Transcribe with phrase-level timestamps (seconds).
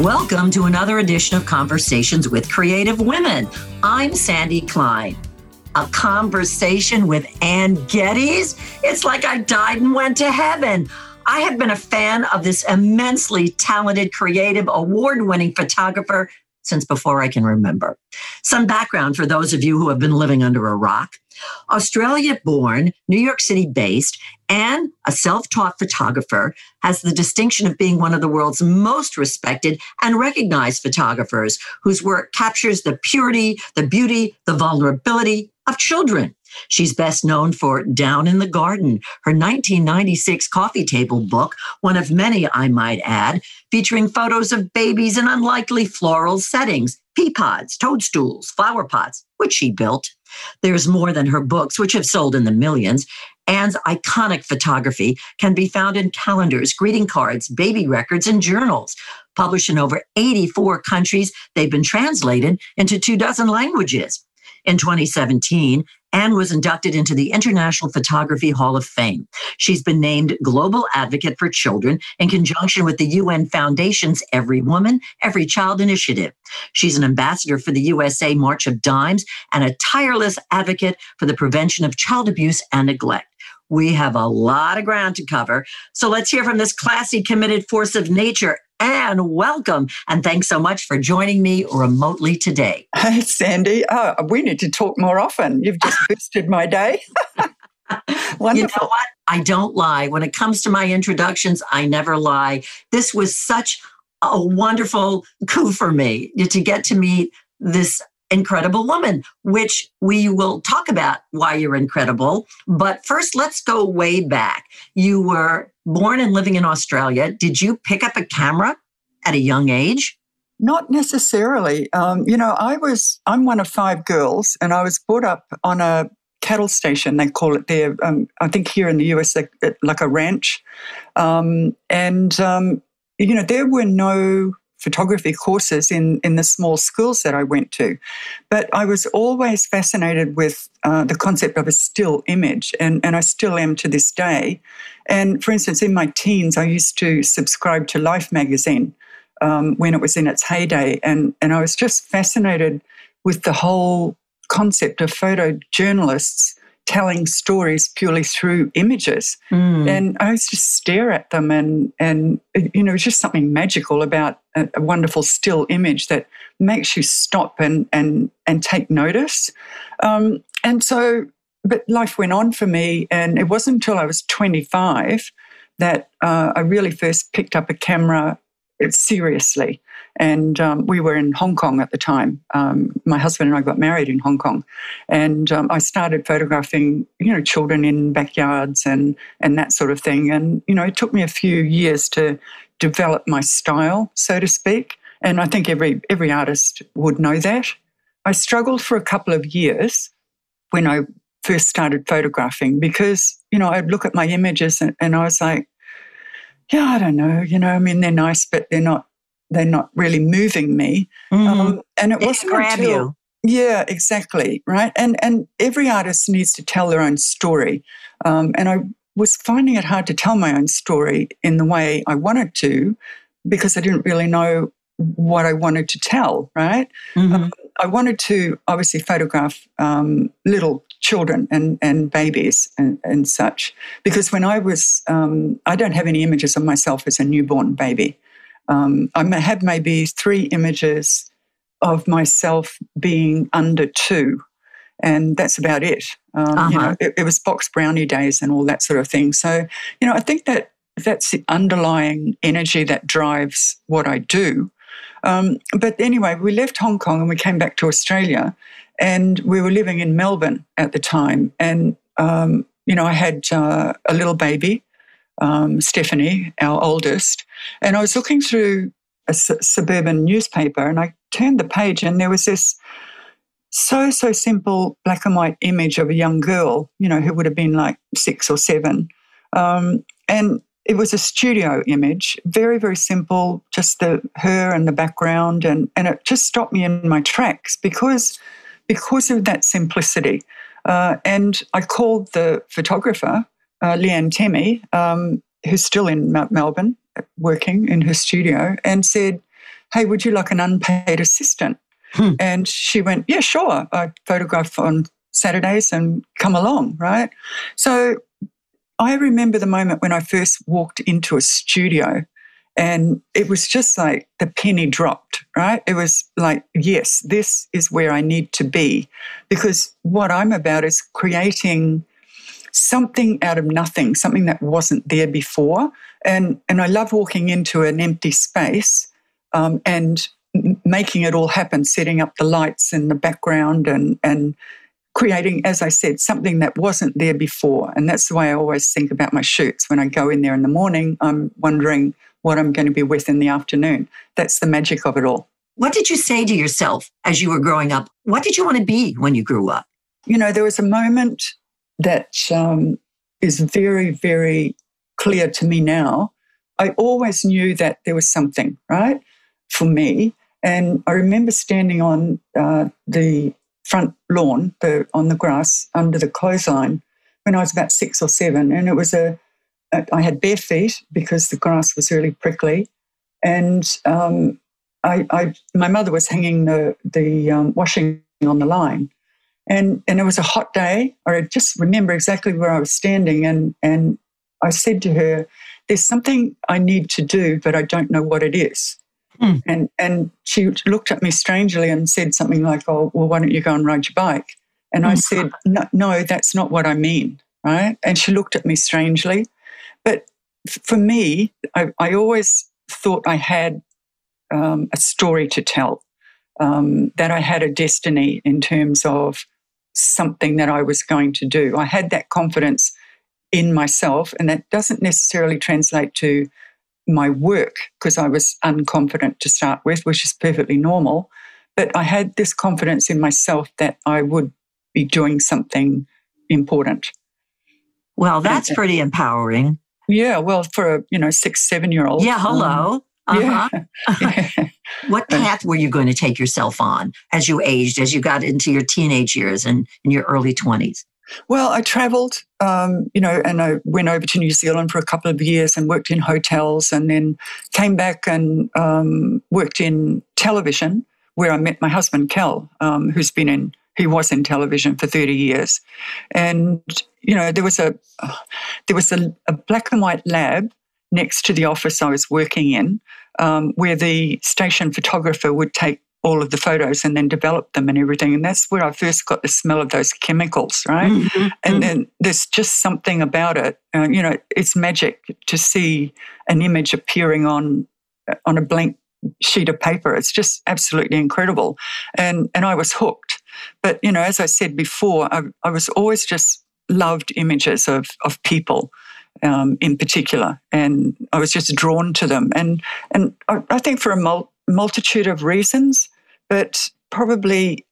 [0.00, 3.46] Welcome to another edition of Conversations with Creative Women.
[3.82, 5.14] I'm Sandy Klein.
[5.74, 8.56] A conversation with Anne Geddes?
[8.82, 10.88] It's like I died and went to heaven.
[11.26, 16.30] I have been a fan of this immensely talented, creative, award winning photographer
[16.62, 17.98] since before I can remember.
[18.42, 21.16] Some background for those of you who have been living under a rock.
[21.70, 27.78] Australia born, New York City based, and a self taught photographer, has the distinction of
[27.78, 33.58] being one of the world's most respected and recognized photographers whose work captures the purity,
[33.76, 36.34] the beauty, the vulnerability of children.
[36.68, 42.10] She's best known for Down in the Garden, her 1996 coffee table book, one of
[42.10, 48.50] many, I might add, featuring photos of babies in unlikely floral settings, pea pods, toadstools,
[48.50, 50.10] flower pots, which she built.
[50.62, 53.06] There's more than her books, which have sold in the millions.
[53.46, 58.94] Anne's iconic photography can be found in calendars, greeting cards, baby records, and journals.
[59.34, 64.24] Published in over 84 countries, they've been translated into two dozen languages.
[64.64, 69.28] In 2017, Anne was inducted into the International Photography Hall of Fame.
[69.58, 75.00] She's been named Global Advocate for Children in conjunction with the UN Foundation's Every Woman,
[75.22, 76.32] Every Child initiative.
[76.72, 81.34] She's an ambassador for the USA March of Dimes and a tireless advocate for the
[81.34, 83.26] prevention of child abuse and neglect.
[83.68, 85.64] We have a lot of ground to cover.
[85.94, 89.88] So let's hear from this classy, committed force of nature, and welcome.
[90.08, 92.88] And thanks so much for joining me remotely today.
[92.96, 93.84] Hey, Sandy.
[93.88, 95.64] Oh, we need to talk more often.
[95.64, 97.02] You've just boosted my day.
[98.38, 98.54] Wonderful.
[98.54, 99.06] You know what?
[99.26, 100.08] I don't lie.
[100.08, 102.62] When it comes to my introductions, I never lie.
[102.92, 103.80] This was such
[104.22, 110.60] a wonderful coup for me to get to meet this incredible woman, which we will
[110.60, 112.46] talk about why you're incredible.
[112.66, 114.66] But first, let's go way back.
[114.94, 117.32] You were born and living in Australia.
[117.32, 118.76] Did you pick up a camera
[119.24, 120.18] at a young age?
[120.58, 121.90] Not necessarily.
[121.92, 125.46] Um, you know, I was, I'm one of five girls, and I was brought up
[125.64, 127.96] on a cattle station, they call it there.
[128.02, 129.36] Um, I think here in the US,
[129.82, 130.62] like a ranch.
[131.16, 132.82] Um, and, um,
[133.18, 137.70] you know, there were no photography courses in, in the small schools that I went
[137.72, 137.98] to.
[138.50, 143.14] But I was always fascinated with uh, the concept of a still image, and, and
[143.14, 144.60] I still am to this day.
[145.06, 148.94] And for instance, in my teens, I used to subscribe to Life magazine
[149.40, 152.82] um, when it was in its heyday, and, and I was just fascinated
[153.24, 154.16] with the whole
[154.48, 156.54] concept of photojournalists
[156.86, 159.36] telling stories purely through images.
[159.52, 159.88] Mm.
[159.88, 162.40] And I used to stare at them and, and
[162.74, 166.26] you know, it's just something magical about a, a, wonderful still image that
[166.58, 169.52] makes you stop and, and, and take notice.
[170.02, 171.26] Um, and so,
[171.62, 173.06] but life went on for me.
[173.10, 175.30] And it wasn't until I was 25
[175.78, 178.38] that uh, I really first picked up a camera
[178.88, 179.80] seriously.
[180.16, 182.42] And um, we were in Hong Kong at the time.
[182.52, 184.64] Um, my husband and I got married in Hong Kong,
[185.08, 190.00] and um, I started photographing, you know, children in backyards and and that sort of
[190.00, 190.30] thing.
[190.30, 192.38] And you know, it took me a few years to
[192.78, 194.96] develop my style, so to speak.
[195.22, 197.66] And I think every every artist would know that.
[198.24, 200.10] I struggled for a couple of years
[200.70, 201.00] when I
[201.42, 205.40] first started photographing because you know I'd look at my images and, and I was
[205.40, 205.68] like,
[206.72, 207.42] yeah, I don't know.
[207.42, 209.06] You know, I mean, they're nice, but they're not
[209.50, 211.08] they're not really moving me.
[211.32, 211.46] Mm.
[211.46, 213.16] Um, and it wasn't grab until, you.
[213.42, 214.62] Yeah, exactly.
[214.66, 214.92] Right.
[214.96, 217.82] And and every artist needs to tell their own story.
[218.24, 218.78] Um, and I
[219.16, 222.96] was finding it hard to tell my own story in the way I wanted to
[223.48, 224.72] because I didn't really know
[225.16, 226.88] what I wanted to tell, right?
[227.14, 227.34] Mm-hmm.
[227.34, 233.74] Um, I wanted to obviously photograph um, little children and, and babies and, and such
[234.02, 237.74] because when I was, um, I don't have any images of myself as a newborn
[237.74, 238.18] baby.
[238.70, 241.30] Um, I have maybe three images
[241.82, 244.40] of myself being under two,
[245.02, 246.04] and that's about it.
[246.34, 246.70] Um, uh-huh.
[246.70, 249.32] You know, it, it, was box brownie days and all that sort of thing.
[249.32, 249.66] So,
[250.00, 250.70] you know, I think that
[251.02, 254.70] that's the underlying energy that drives what I do.
[255.24, 258.54] Um, but anyway, we left Hong Kong and we came back to Australia,
[259.00, 261.52] and we were living in Melbourne at the time.
[261.58, 264.84] And um, you know, I had uh, a little baby,
[265.40, 267.44] um, Stephanie, our oldest,
[267.82, 268.92] and I was looking through
[269.28, 272.76] a su- suburban newspaper and I turned the page and there was this
[273.70, 277.46] so, so simple black and white image of a young girl, you know, who would
[277.46, 279.08] have been like six or seven.
[279.52, 284.92] Um, and it was a studio image, very, very simple, just the her and the
[284.92, 285.64] background.
[285.64, 288.38] And, and it just stopped me in my tracks because,
[288.88, 290.42] because of that simplicity.
[290.84, 293.44] Uh, and I called the photographer
[293.82, 296.96] uh, Leanne Temmie, um, who's still in Melbourne
[297.38, 299.40] working in her studio, and said,
[299.92, 301.78] Hey, would you like an unpaid assistant?
[302.12, 302.32] Hmm.
[302.38, 303.88] And she went, Yeah, sure.
[303.92, 307.30] I photograph on Saturdays and come along, right?
[307.76, 308.16] So
[308.98, 312.24] I remember the moment when I first walked into a studio
[312.76, 315.82] and it was just like the penny dropped, right?
[315.86, 319.08] It was like, yes, this is where I need to be
[319.48, 322.04] because what I'm about is creating
[322.72, 325.90] something out of nothing, something that wasn't there before.
[326.24, 329.08] And, and I love walking into an empty space
[329.52, 330.28] um, and
[330.84, 334.54] making it all happen, setting up the lights in the background and, and
[335.14, 337.92] creating, as I said, something that wasn't there before.
[337.96, 339.88] And that's the way I always think about my shoots.
[339.88, 343.02] When I go in there in the morning, I'm wondering what I'm going to be
[343.02, 344.08] with in the afternoon.
[344.36, 345.48] That's the magic of it all.
[345.76, 348.10] What did you say to yourself as you were growing up?
[348.24, 349.86] What did you want to be when you grew up?
[350.26, 351.42] You know, there was a moment
[351.98, 352.98] that um,
[353.40, 354.76] is very, very
[355.20, 356.32] clear to me now.
[356.78, 359.20] I always knew that there was something, right,
[359.68, 360.34] for me.
[360.62, 366.28] And I remember standing on uh, the front lawn, the, on the grass under the
[366.28, 367.02] clothesline,
[367.44, 368.72] when I was about six or seven.
[368.72, 369.38] And it was a,
[369.92, 372.88] I had bare feet because the grass was really prickly.
[373.44, 374.58] And um,
[375.04, 379.10] I, I, my mother was hanging the, the um, washing on the line.
[379.68, 381.16] And, and it was a hot day.
[381.26, 383.44] I just remember exactly where I was standing.
[383.44, 384.18] And, and
[384.62, 385.46] I said to her,
[385.88, 388.96] There's something I need to do, but I don't know what it is.
[389.40, 389.62] Mm.
[389.66, 393.50] And, and she looked at me strangely and said something like, Oh, well, why don't
[393.50, 394.56] you go and ride your bike?
[394.92, 395.08] And mm.
[395.08, 397.40] I said, no, no, that's not what I mean.
[397.64, 397.98] Right.
[398.02, 399.46] And she looked at me strangely.
[400.04, 400.24] But
[400.82, 403.82] for me, I, I always thought I had
[404.52, 406.02] um, a story to tell,
[406.58, 409.44] um, that I had a destiny in terms of
[409.94, 411.76] something that I was going to do.
[411.76, 412.89] I had that confidence
[413.52, 416.46] in myself, and that doesn't necessarily translate to
[417.08, 421.30] my work because I was unconfident to start with, which is perfectly normal.
[421.76, 424.52] But I had this confidence in myself that I would
[424.92, 426.06] be doing something
[426.48, 427.10] important.
[428.16, 429.78] Well, that's pretty empowering.
[430.08, 432.24] Yeah, well, for a you know six, seven year old.
[432.24, 433.04] Yeah, hello.
[433.26, 433.68] Um, uh-huh.
[434.20, 434.50] Yeah.
[435.08, 438.42] what path were you going to take yourself on as you aged, as you got
[438.42, 441.06] into your teenage years and in your early twenties?
[441.48, 445.04] Well, I traveled, um, you know, and I went over to New Zealand for a
[445.04, 447.36] couple of years and worked in hotels and then
[447.72, 451.04] came back and um, worked in television
[451.34, 455.06] where I met my husband, Kel, um, who's been in, he was in television for
[455.06, 455.80] 30 years.
[456.32, 456.82] And,
[457.22, 458.36] you know, there was a, uh,
[458.86, 460.72] there was a, a black and white lab
[461.12, 463.00] next to the office I was working in
[463.38, 467.88] um, where the station photographer would take all of the photos and then develop them
[467.88, 468.34] and everything.
[468.34, 471.10] And that's where I first got the smell of those chemicals, right?
[471.10, 471.48] Mm-hmm.
[471.64, 471.80] And mm-hmm.
[471.80, 473.80] then there's just something about it.
[473.94, 476.12] Uh, you know, it's magic to see
[476.48, 477.86] an image appearing on
[478.46, 478.96] on a blank
[479.42, 480.14] sheet of paper.
[480.14, 481.78] It's just absolutely incredible.
[482.16, 483.42] And and I was hooked.
[483.82, 488.06] But you know, as I said before, I, I was always just loved images of
[488.24, 488.90] of people.
[489.44, 492.82] Um, in particular, and I was just drawn to them, and
[493.12, 496.08] and I, I think for a mul- multitude of reasons,
[496.48, 497.86] but probably,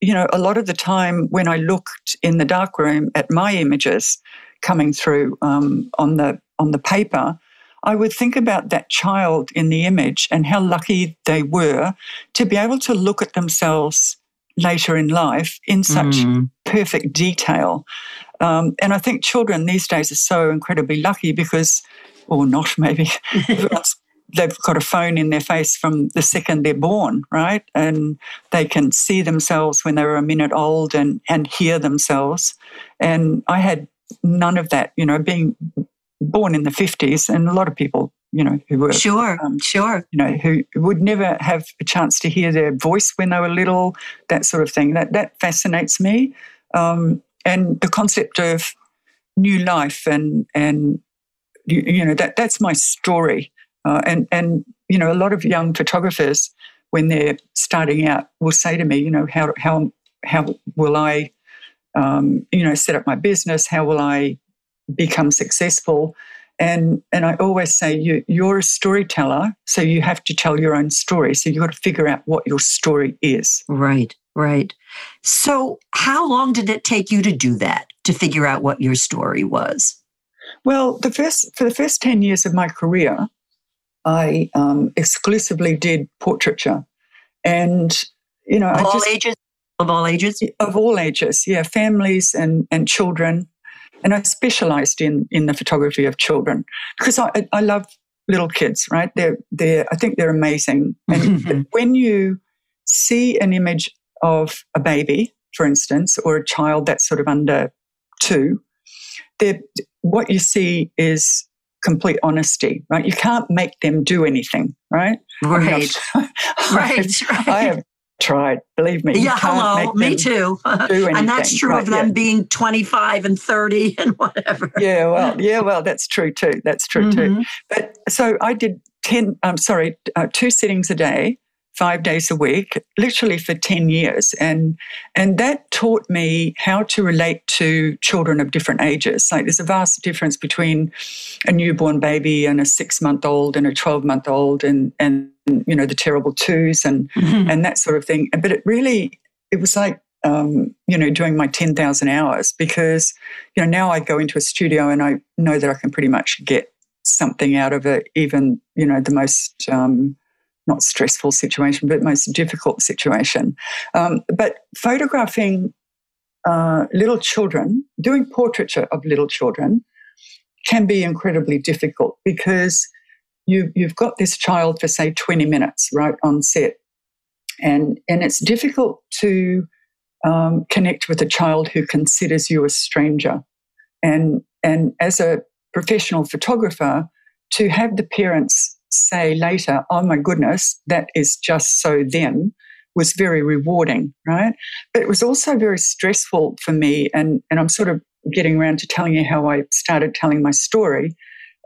[0.00, 3.54] you know, a lot of the time when I looked in the darkroom at my
[3.54, 4.18] images
[4.62, 7.38] coming through um, on the on the paper,
[7.84, 11.94] I would think about that child in the image and how lucky they were
[12.34, 14.16] to be able to look at themselves
[14.56, 16.50] later in life in such mm.
[16.64, 17.86] perfect detail.
[18.40, 21.82] Um, and I think children these days are so incredibly lucky because,
[22.26, 23.10] or not maybe,
[24.34, 27.64] they've got a phone in their face from the second they're born, right?
[27.74, 28.18] And
[28.50, 32.54] they can see themselves when they were a minute old and, and hear themselves.
[32.98, 33.88] And I had
[34.22, 35.56] none of that, you know, being
[36.20, 38.92] born in the 50s, and a lot of people, you know, who were.
[38.92, 40.06] Sure, um, sure.
[40.10, 43.48] You know, who would never have a chance to hear their voice when they were
[43.48, 43.94] little,
[44.28, 44.94] that sort of thing.
[44.94, 46.34] That, that fascinates me.
[46.74, 48.74] Um, and the concept of
[49.36, 51.00] new life and, and
[51.66, 53.50] you, you know, that, that's my story
[53.84, 56.50] uh, and and you know, a lot of young photographers,
[56.90, 59.92] when they're starting out, will say to me, you know, how how
[60.24, 60.46] how
[60.76, 61.30] will I,
[61.94, 63.66] um, you know, set up my business?
[63.66, 64.38] How will I
[64.94, 66.14] become successful?
[66.58, 70.74] And and I always say, you you're a storyteller, so you have to tell your
[70.74, 71.34] own story.
[71.34, 73.64] So you've got to figure out what your story is.
[73.68, 74.74] Right, right.
[75.22, 77.86] So how long did it take you to do that?
[78.04, 79.96] To figure out what your story was?
[80.64, 83.28] Well, the first for the first ten years of my career,
[84.04, 86.84] I um, exclusively did portraiture,
[87.44, 88.04] and
[88.46, 89.34] you know, of I all just, ages,
[89.78, 93.48] of all ages, of all ages, yeah, families and and children,
[94.02, 96.64] and I specialised in in the photography of children.
[96.98, 97.86] Because I I love
[98.30, 99.10] little kids, right?
[99.16, 100.94] They're, they're, I think they're amazing.
[101.08, 102.40] And when you
[102.86, 103.90] see an image
[104.22, 107.72] of a baby, for instance, or a child that's sort of under
[108.22, 108.62] two,
[110.02, 111.46] what you see is
[111.82, 113.04] complete honesty, right?
[113.04, 115.18] You can't make them do anything, right?
[115.42, 115.92] Right.
[116.14, 116.28] I mean,
[116.72, 117.48] right, right.
[117.48, 117.82] I have
[118.20, 118.60] tried.
[118.76, 119.18] Believe me.
[119.18, 119.92] Yeah, hello.
[119.94, 120.60] Me too.
[120.64, 122.12] and that's true right, of them yeah.
[122.12, 124.70] being 25 and 30 and whatever.
[124.78, 126.60] Yeah, well, yeah, well, that's true too.
[126.64, 127.40] That's true mm-hmm.
[127.40, 127.44] too.
[127.68, 131.38] But so I did 10, I'm sorry, uh, two sittings a day
[131.80, 134.34] five days a week, literally for 10 years.
[134.34, 134.78] And,
[135.14, 139.32] and that taught me how to relate to children of different ages.
[139.32, 140.92] Like there's a vast difference between
[141.46, 145.30] a newborn baby and a six month old and a 12 month old and, and,
[145.66, 147.48] you know, the terrible twos and, mm-hmm.
[147.48, 148.28] and that sort of thing.
[148.30, 149.18] But it really,
[149.50, 153.14] it was like, um, you know, doing my 10,000 hours because,
[153.56, 156.08] you know, now I go into a studio and I know that I can pretty
[156.08, 160.16] much get something out of it, even, you know, the most, um,
[160.66, 163.56] not stressful situation, but most difficult situation.
[163.94, 165.72] Um, but photographing
[166.46, 169.84] uh, little children, doing portraiture of little children,
[170.66, 172.86] can be incredibly difficult because
[173.46, 176.74] you, you've got this child for say 20 minutes right on set
[177.62, 179.66] and and it's difficult to
[180.24, 183.42] um, connect with a child who considers you a stranger
[184.02, 185.40] and and as a
[185.72, 187.08] professional photographer
[187.50, 192.54] to have the parents say later, oh my goodness, that is just so them,
[192.94, 194.54] was very rewarding, right?
[194.92, 197.08] But it was also very stressful for me.
[197.14, 200.50] And, and I'm sort of getting around to telling you how I started telling my
[200.50, 201.16] story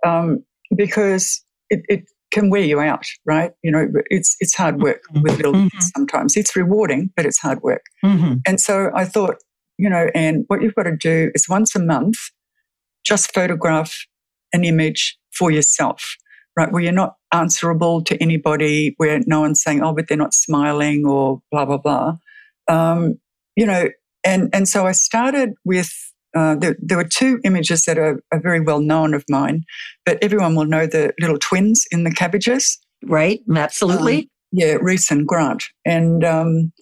[0.07, 0.45] um,
[0.77, 3.53] because it, it, can wear you out, right?
[3.63, 5.23] You know, it's it's hard work mm-hmm.
[5.23, 5.69] with little mm-hmm.
[5.69, 6.37] kids sometimes.
[6.37, 7.83] It's rewarding, but it's hard work.
[8.05, 8.39] Mm-hmm.
[8.45, 9.37] And so I thought,
[9.79, 12.17] you know, and what you've got to do is once a month,
[13.05, 13.95] just photograph
[14.53, 16.17] an image for yourself
[16.57, 16.71] right?
[16.71, 21.05] Where you're not answerable to anybody, where no one's saying, oh, but they're not smiling
[21.07, 22.17] or blah, blah, blah.
[22.69, 23.19] Um,
[23.57, 23.89] you know,
[24.25, 25.93] and, and so I started with,
[26.35, 29.65] uh, there, there, were two images that are, are, very well known of mine,
[30.05, 32.79] but everyone will know the little twins in the cabbages.
[33.05, 34.19] Right, absolutely.
[34.19, 35.65] Um, yeah, Reese and Grant.
[35.85, 36.73] And um,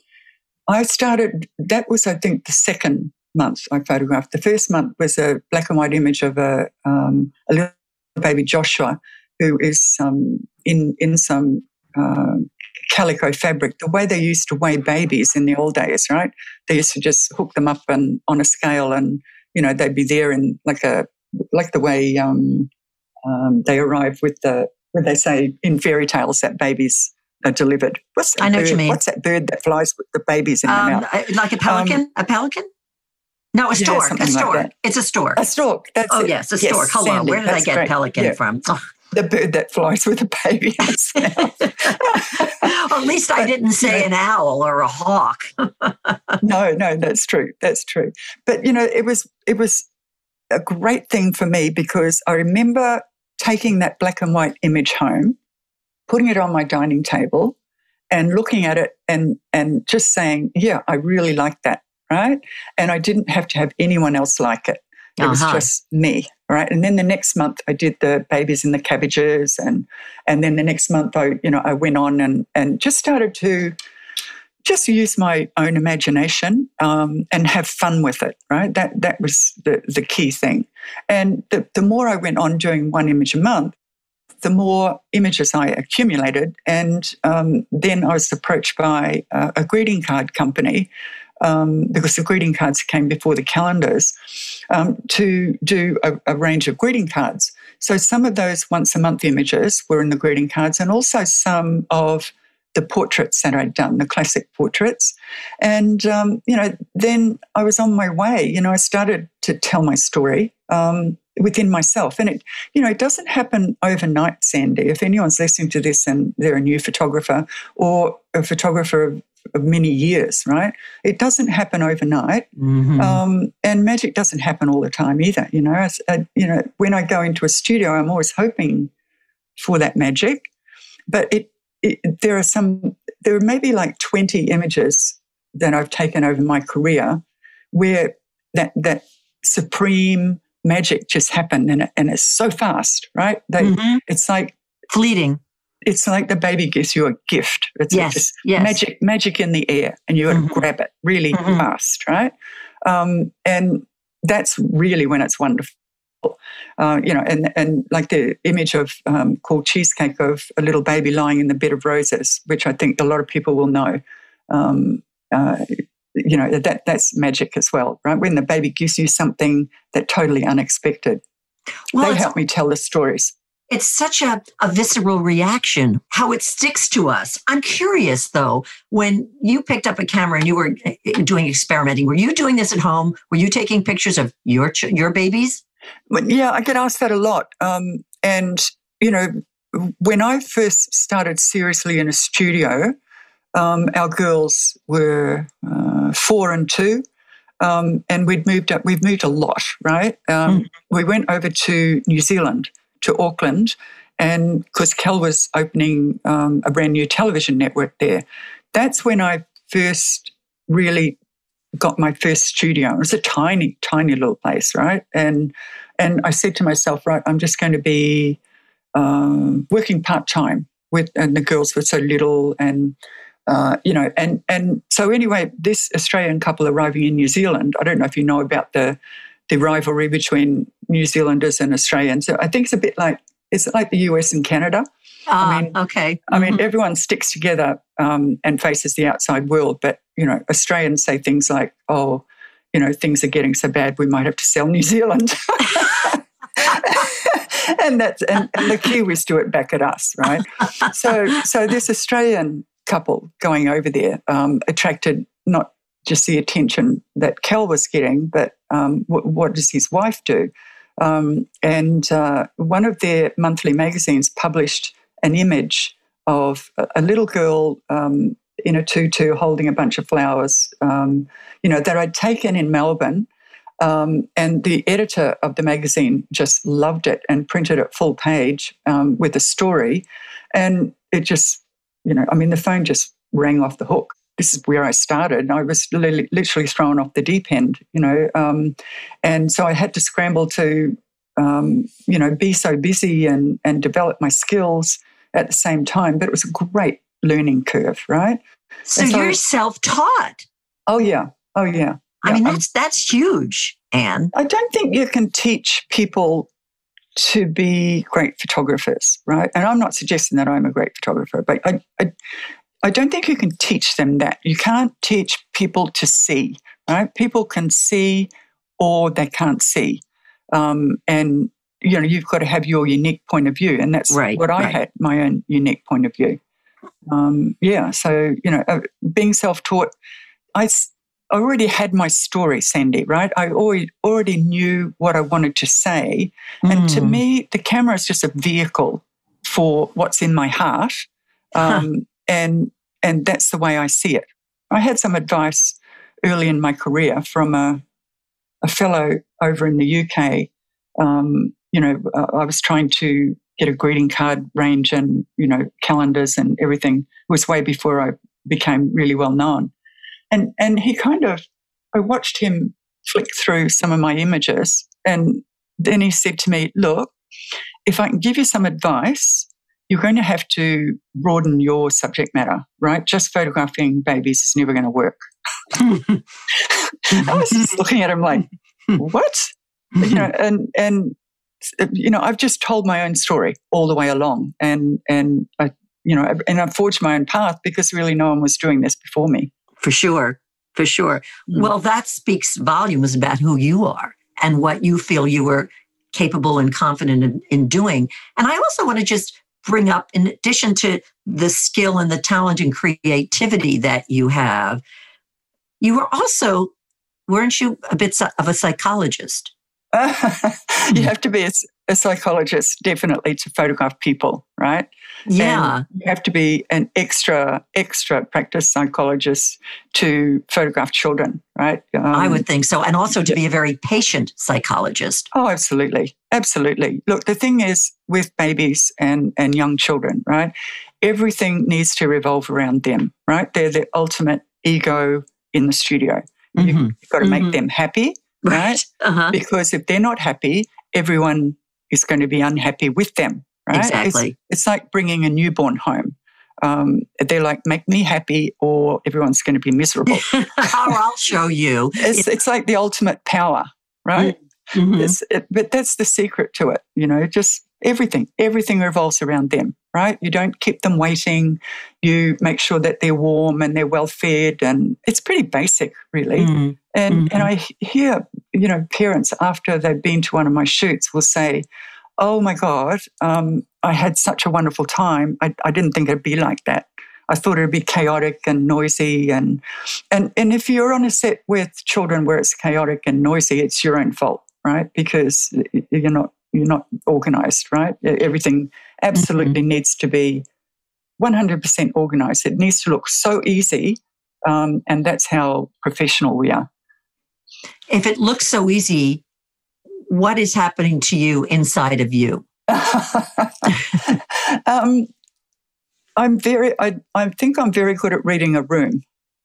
[0.68, 4.32] I started, that was, I think, the second month I photographed.
[4.32, 7.72] The first month was a black and white image of a, um, a little
[8.20, 9.00] baby Joshua
[9.42, 11.62] who is um, in in some
[11.98, 12.36] uh,
[12.90, 16.30] calico fabric, the way they used to weigh babies in the old days, right?
[16.68, 19.20] They used to just hook them up and on a scale, and
[19.54, 21.06] you know they'd be there in like a
[21.52, 22.68] like the way um,
[23.26, 27.12] um, they arrive with the where they say in fairy tales that babies
[27.44, 27.98] are delivered.
[28.14, 28.62] What's that I know bird?
[28.62, 28.88] what you mean.
[28.88, 31.08] What's that bird that flies with the babies in um, the mouth?
[31.12, 32.00] Uh, like a pelican?
[32.02, 32.64] Um, a pelican?
[33.54, 34.10] No, a stork.
[34.16, 34.54] Yeah, a stork.
[34.54, 35.38] Like it's a stork.
[35.38, 35.86] A stork.
[35.94, 36.28] That's oh it.
[36.28, 36.72] yes, a stork.
[36.74, 37.04] Yes, Hello.
[37.06, 37.88] Sandy, Where did I get great.
[37.88, 38.32] pelican yeah.
[38.32, 38.62] from?
[39.12, 40.74] the bird that flies with a baby
[41.14, 41.54] well,
[43.00, 45.44] at least I didn't say you know, an owl or a hawk.
[46.42, 47.52] no, no, that's true.
[47.60, 48.12] That's true.
[48.46, 49.88] But you know, it was it was
[50.50, 53.02] a great thing for me because I remember
[53.38, 55.36] taking that black and white image home,
[56.08, 57.56] putting it on my dining table,
[58.10, 62.40] and looking at it and and just saying, "Yeah, I really like that." Right,
[62.76, 64.78] and I didn't have to have anyone else like it.
[65.18, 65.30] It uh-huh.
[65.30, 66.70] was just me, right?
[66.70, 69.86] And then the next month I did the babies and the cabbages, and
[70.26, 73.34] and then the next month I, you know, I went on and and just started
[73.36, 73.74] to
[74.64, 78.72] just use my own imagination um, and have fun with it, right?
[78.74, 80.66] That that was the the key thing.
[81.08, 83.74] And the the more I went on doing one image a month,
[84.42, 86.54] the more images I accumulated.
[86.66, 90.90] And um, then I was approached by a greeting card company
[91.42, 94.14] um, because the greeting cards came before the calendars,
[94.70, 97.52] um, to do a, a, range of greeting cards.
[97.78, 101.24] So some of those once a month images were in the greeting cards, and also
[101.24, 102.32] some of
[102.74, 105.14] the portraits that I'd done, the classic portraits.
[105.60, 108.44] And, um, you know, then I was on my way.
[108.44, 112.18] You know, I started to tell my story um, within myself.
[112.18, 114.88] And it, you know, it doesn't happen overnight, Sandy.
[114.88, 117.46] If anyone's listening to this and they're a new photographer
[117.76, 119.20] or a photographer
[119.54, 120.72] of many years, right?
[121.04, 123.00] It doesn't happen overnight, mm-hmm.
[123.00, 125.48] um, and magic doesn't happen all the time either.
[125.52, 128.90] You know, As, uh, you know, when I go into a studio, I'm always hoping
[129.58, 130.44] for that magic,
[131.06, 131.50] but it,
[131.82, 135.20] it there are some there are maybe like twenty images
[135.54, 137.22] that I've taken over my career
[137.70, 138.14] where
[138.54, 139.04] that that
[139.44, 143.42] supreme magic just happened and, it, and it's so fast, right?
[143.48, 143.98] They, mm-hmm.
[144.06, 144.56] It's like
[144.90, 145.40] fleeting
[145.86, 147.70] it's like the baby gives you a gift.
[147.80, 148.62] It's yes, just yes.
[148.62, 150.60] magic, magic in the air, and you got to mm-hmm.
[150.60, 151.58] grab it really mm-hmm.
[151.58, 152.32] fast, right?
[152.86, 153.86] Um, and
[154.22, 155.74] that's really when it's wonderful.
[156.78, 160.82] Uh, you know, and and like the image of um, called cheesecake of a little
[160.82, 163.66] baby lying in the bed of roses, which I think a lot of people will
[163.66, 164.00] know.
[164.48, 165.02] Um,
[165.34, 165.64] uh,
[166.14, 168.18] you know that that's magic as well, right?
[168.18, 171.20] When the baby gives you something that totally unexpected,
[171.92, 173.34] well, they help me tell the stories.
[173.72, 177.40] It's such a, a visceral reaction, how it sticks to us.
[177.48, 181.48] I'm curious though, when you picked up a camera and you were eh, eh, doing
[181.48, 183.14] experimenting, were you doing this at home?
[183.30, 185.64] Were you taking pictures of your your babies?
[186.10, 187.54] Yeah, I get asked that a lot.
[187.62, 188.62] Um, and,
[189.00, 189.28] you know,
[189.98, 192.94] when I first started seriously in a studio,
[193.54, 197.02] um, our girls were uh, four and two.
[197.60, 200.18] Um, and we'd moved up, we've moved a lot, right?
[200.28, 200.66] Um, mm.
[200.90, 202.68] We went over to New Zealand,
[203.02, 203.76] to Auckland,
[204.18, 208.24] and because Kel was opening um, a brand new television network there.
[208.72, 210.32] That's when I first
[210.68, 211.18] really
[211.78, 212.92] got my first studio.
[212.92, 215.04] It was a tiny, tiny little place, right?
[215.14, 215.54] And
[215.98, 218.40] and I said to myself, right, I'm just going to be
[218.94, 222.96] um, working part time with, and the girls were so little, and
[223.46, 227.74] uh, you know, and and so anyway, this Australian couple arriving in New Zealand.
[227.80, 228.98] I don't know if you know about the
[229.48, 232.28] the rivalry between New Zealanders and Australians.
[232.28, 233.18] I think it's a bit like
[233.50, 234.84] it's like the US and Canada.
[235.26, 236.20] I ah, mean, okay.
[236.32, 236.60] I mean, mm-hmm.
[236.60, 241.48] everyone sticks together um, and faces the outside world, but you know, Australians say things
[241.48, 242.24] like, "Oh,
[242.72, 245.34] you know, things are getting so bad, we might have to sell New Zealand."
[247.82, 250.42] and that's and, and the Kiwis do it back at us, right?
[250.92, 255.71] so, so this Australian couple going over there um, attracted not
[256.06, 260.50] just the attention that Kel was getting, but um, w- what does his wife do?
[261.00, 267.80] Um, and uh, one of their monthly magazines published an image of a little girl
[267.88, 271.28] um, in a tutu holding a bunch of flowers, um,
[271.62, 273.26] you know, that I'd taken in Melbourne.
[273.80, 278.74] Um, and the editor of the magazine just loved it and printed it full page
[278.86, 280.04] um, with a story.
[280.54, 281.64] And it just,
[282.04, 284.14] you know, I mean, the phone just rang off the hook.
[284.42, 285.52] This is where I started.
[285.52, 288.28] I was li- literally thrown off the deep end, you know.
[288.34, 288.74] Um,
[289.22, 290.96] and so I had to scramble to,
[291.36, 294.98] um, you know, be so busy and, and develop my skills
[295.32, 296.18] at the same time.
[296.18, 298.40] But it was a great learning curve, right?
[298.82, 300.44] So, so you're self-taught.
[300.88, 301.26] Oh yeah.
[301.54, 301.98] Oh yeah.
[302.24, 304.32] I yeah, mean that's that's huge, Anne.
[304.34, 306.48] I don't think you can teach people
[307.14, 309.50] to be great photographers, right?
[309.54, 312.12] And I'm not suggesting that I'm a great photographer, but I, I,
[312.82, 314.38] I don't think you can teach them that.
[314.42, 316.56] You can't teach people to see,
[316.88, 317.14] right?
[317.14, 318.28] People can see
[318.78, 320.00] or they can't see.
[320.52, 321.50] Um, and
[321.82, 324.50] you know you've got to have your unique point of view and that's right, what
[324.50, 324.74] i right.
[324.74, 326.38] had my own unique point of view
[327.10, 328.80] um, yeah so you know uh,
[329.12, 329.94] being self-taught
[330.54, 330.68] i
[331.32, 336.30] already had my story sandy right i already, already knew what i wanted to say
[336.64, 336.70] mm.
[336.70, 337.10] and to hmm.
[337.10, 339.02] me the camera is just a vehicle
[339.44, 340.94] for what's in my heart
[341.54, 342.00] um, huh.
[342.28, 342.70] And
[343.02, 344.24] and that's the way i see it
[344.70, 345.78] i had some advice
[346.24, 347.82] early in my career from a,
[348.62, 350.48] a fellow over in the uk
[351.00, 355.64] um, you know, I was trying to get a greeting card range and, you know,
[355.82, 356.98] calendars and everything.
[356.98, 358.12] It was way before I
[358.46, 359.72] became really well known.
[360.30, 361.42] And, and he kind of,
[361.94, 362.74] I watched him
[363.06, 365.42] flick through some of my images and
[365.78, 367.10] then he said to me, look,
[367.86, 369.46] if I can give you some advice,
[369.92, 373.04] you're going to have to broaden your subject matter, right?
[373.04, 375.18] Just photographing babies is never going to work.
[375.74, 376.22] I
[377.28, 378.48] was just looking at him like,
[378.88, 379.48] what?
[379.94, 381.14] you know, and and
[381.92, 385.72] you know, I've just told my own story all the way along, and and I,
[386.04, 388.96] you know, and I've forged my own path because really no one was doing this
[388.96, 389.52] before me.
[389.76, 390.40] For sure,
[390.72, 391.20] for sure.
[391.50, 391.60] Mm.
[391.60, 395.68] Well, that speaks volumes about who you are and what you feel you were
[396.14, 398.08] capable and confident in, in doing.
[398.38, 402.18] And I also want to just bring up, in addition to the skill and the
[402.18, 404.82] talent and creativity that you have,
[405.80, 406.68] you were also,
[407.28, 409.54] weren't you, a bit of a psychologist?
[409.94, 411.50] you have to be a,
[411.88, 414.88] a, psychologist definitely to photograph people, right?
[415.26, 415.76] Yeah.
[415.76, 419.58] And you have to be an extra, extra practice psychologist
[419.94, 421.82] to photograph children, right?
[421.94, 422.82] Um, I would think so.
[422.82, 425.28] And also to be a very patient psychologist.
[425.34, 426.16] Oh, absolutely.
[426.32, 427.02] Absolutely.
[427.06, 430.52] Look, the thing is with babies and, and young children, right?
[431.02, 433.52] Everything needs to revolve around them, right?
[433.52, 436.22] They're the ultimate ego in the studio.
[436.56, 436.68] Mm-hmm.
[436.68, 437.44] You, have got to mm-hmm.
[437.44, 438.14] make them happy
[438.44, 438.84] right?
[439.00, 439.30] Uh-huh.
[439.30, 440.64] Because if they're not happy,
[440.94, 441.56] everyone
[441.92, 443.78] is going to be unhappy with them, right?
[443.78, 444.30] Exactly.
[444.30, 446.16] It's, it's like bringing a newborn home.
[446.62, 450.18] Um, they're like, make me happy or everyone's going to be miserable.
[450.32, 451.90] oh, I'll show you.
[451.94, 453.64] it's, it's like the ultimate power,
[454.04, 454.38] right?
[454.74, 455.26] Mm-hmm.
[455.30, 459.74] It, but that's the secret to it, you know, just everything, everything revolves around them,
[459.94, 460.18] right?
[460.22, 461.60] You don't keep them waiting.
[462.00, 464.58] You make sure that they're warm and they're well fed.
[464.62, 466.40] And it's pretty basic, really.
[466.40, 466.70] Mm-hmm.
[466.94, 467.26] And, mm-hmm.
[467.32, 471.22] and I hear, you know, parents after they've been to one of my shoots will
[471.22, 471.64] say,
[472.18, 475.36] oh my God, um, I had such a wonderful time.
[475.40, 476.88] I, I didn't think it'd be like that.
[477.28, 479.62] I thought it'd be chaotic and noisy and
[480.10, 483.82] and and if you're on a set with children where it's chaotic and noisy, it's
[483.82, 484.92] your own fault, right?
[484.92, 485.50] Because
[485.90, 487.94] you're not you're not organized, right?
[488.04, 488.70] Everything
[489.02, 489.68] absolutely mm-hmm.
[489.68, 490.44] needs to be
[491.22, 492.44] 100% organized.
[492.44, 493.96] It needs to look so easy,
[494.46, 496.68] um, and that's how professional we are.
[497.92, 499.22] If it looks so easy,
[500.08, 502.44] what is happening to you inside of you?
[504.66, 505.06] um,
[506.16, 509.02] I'm very, I, I think I'm very good at reading a room,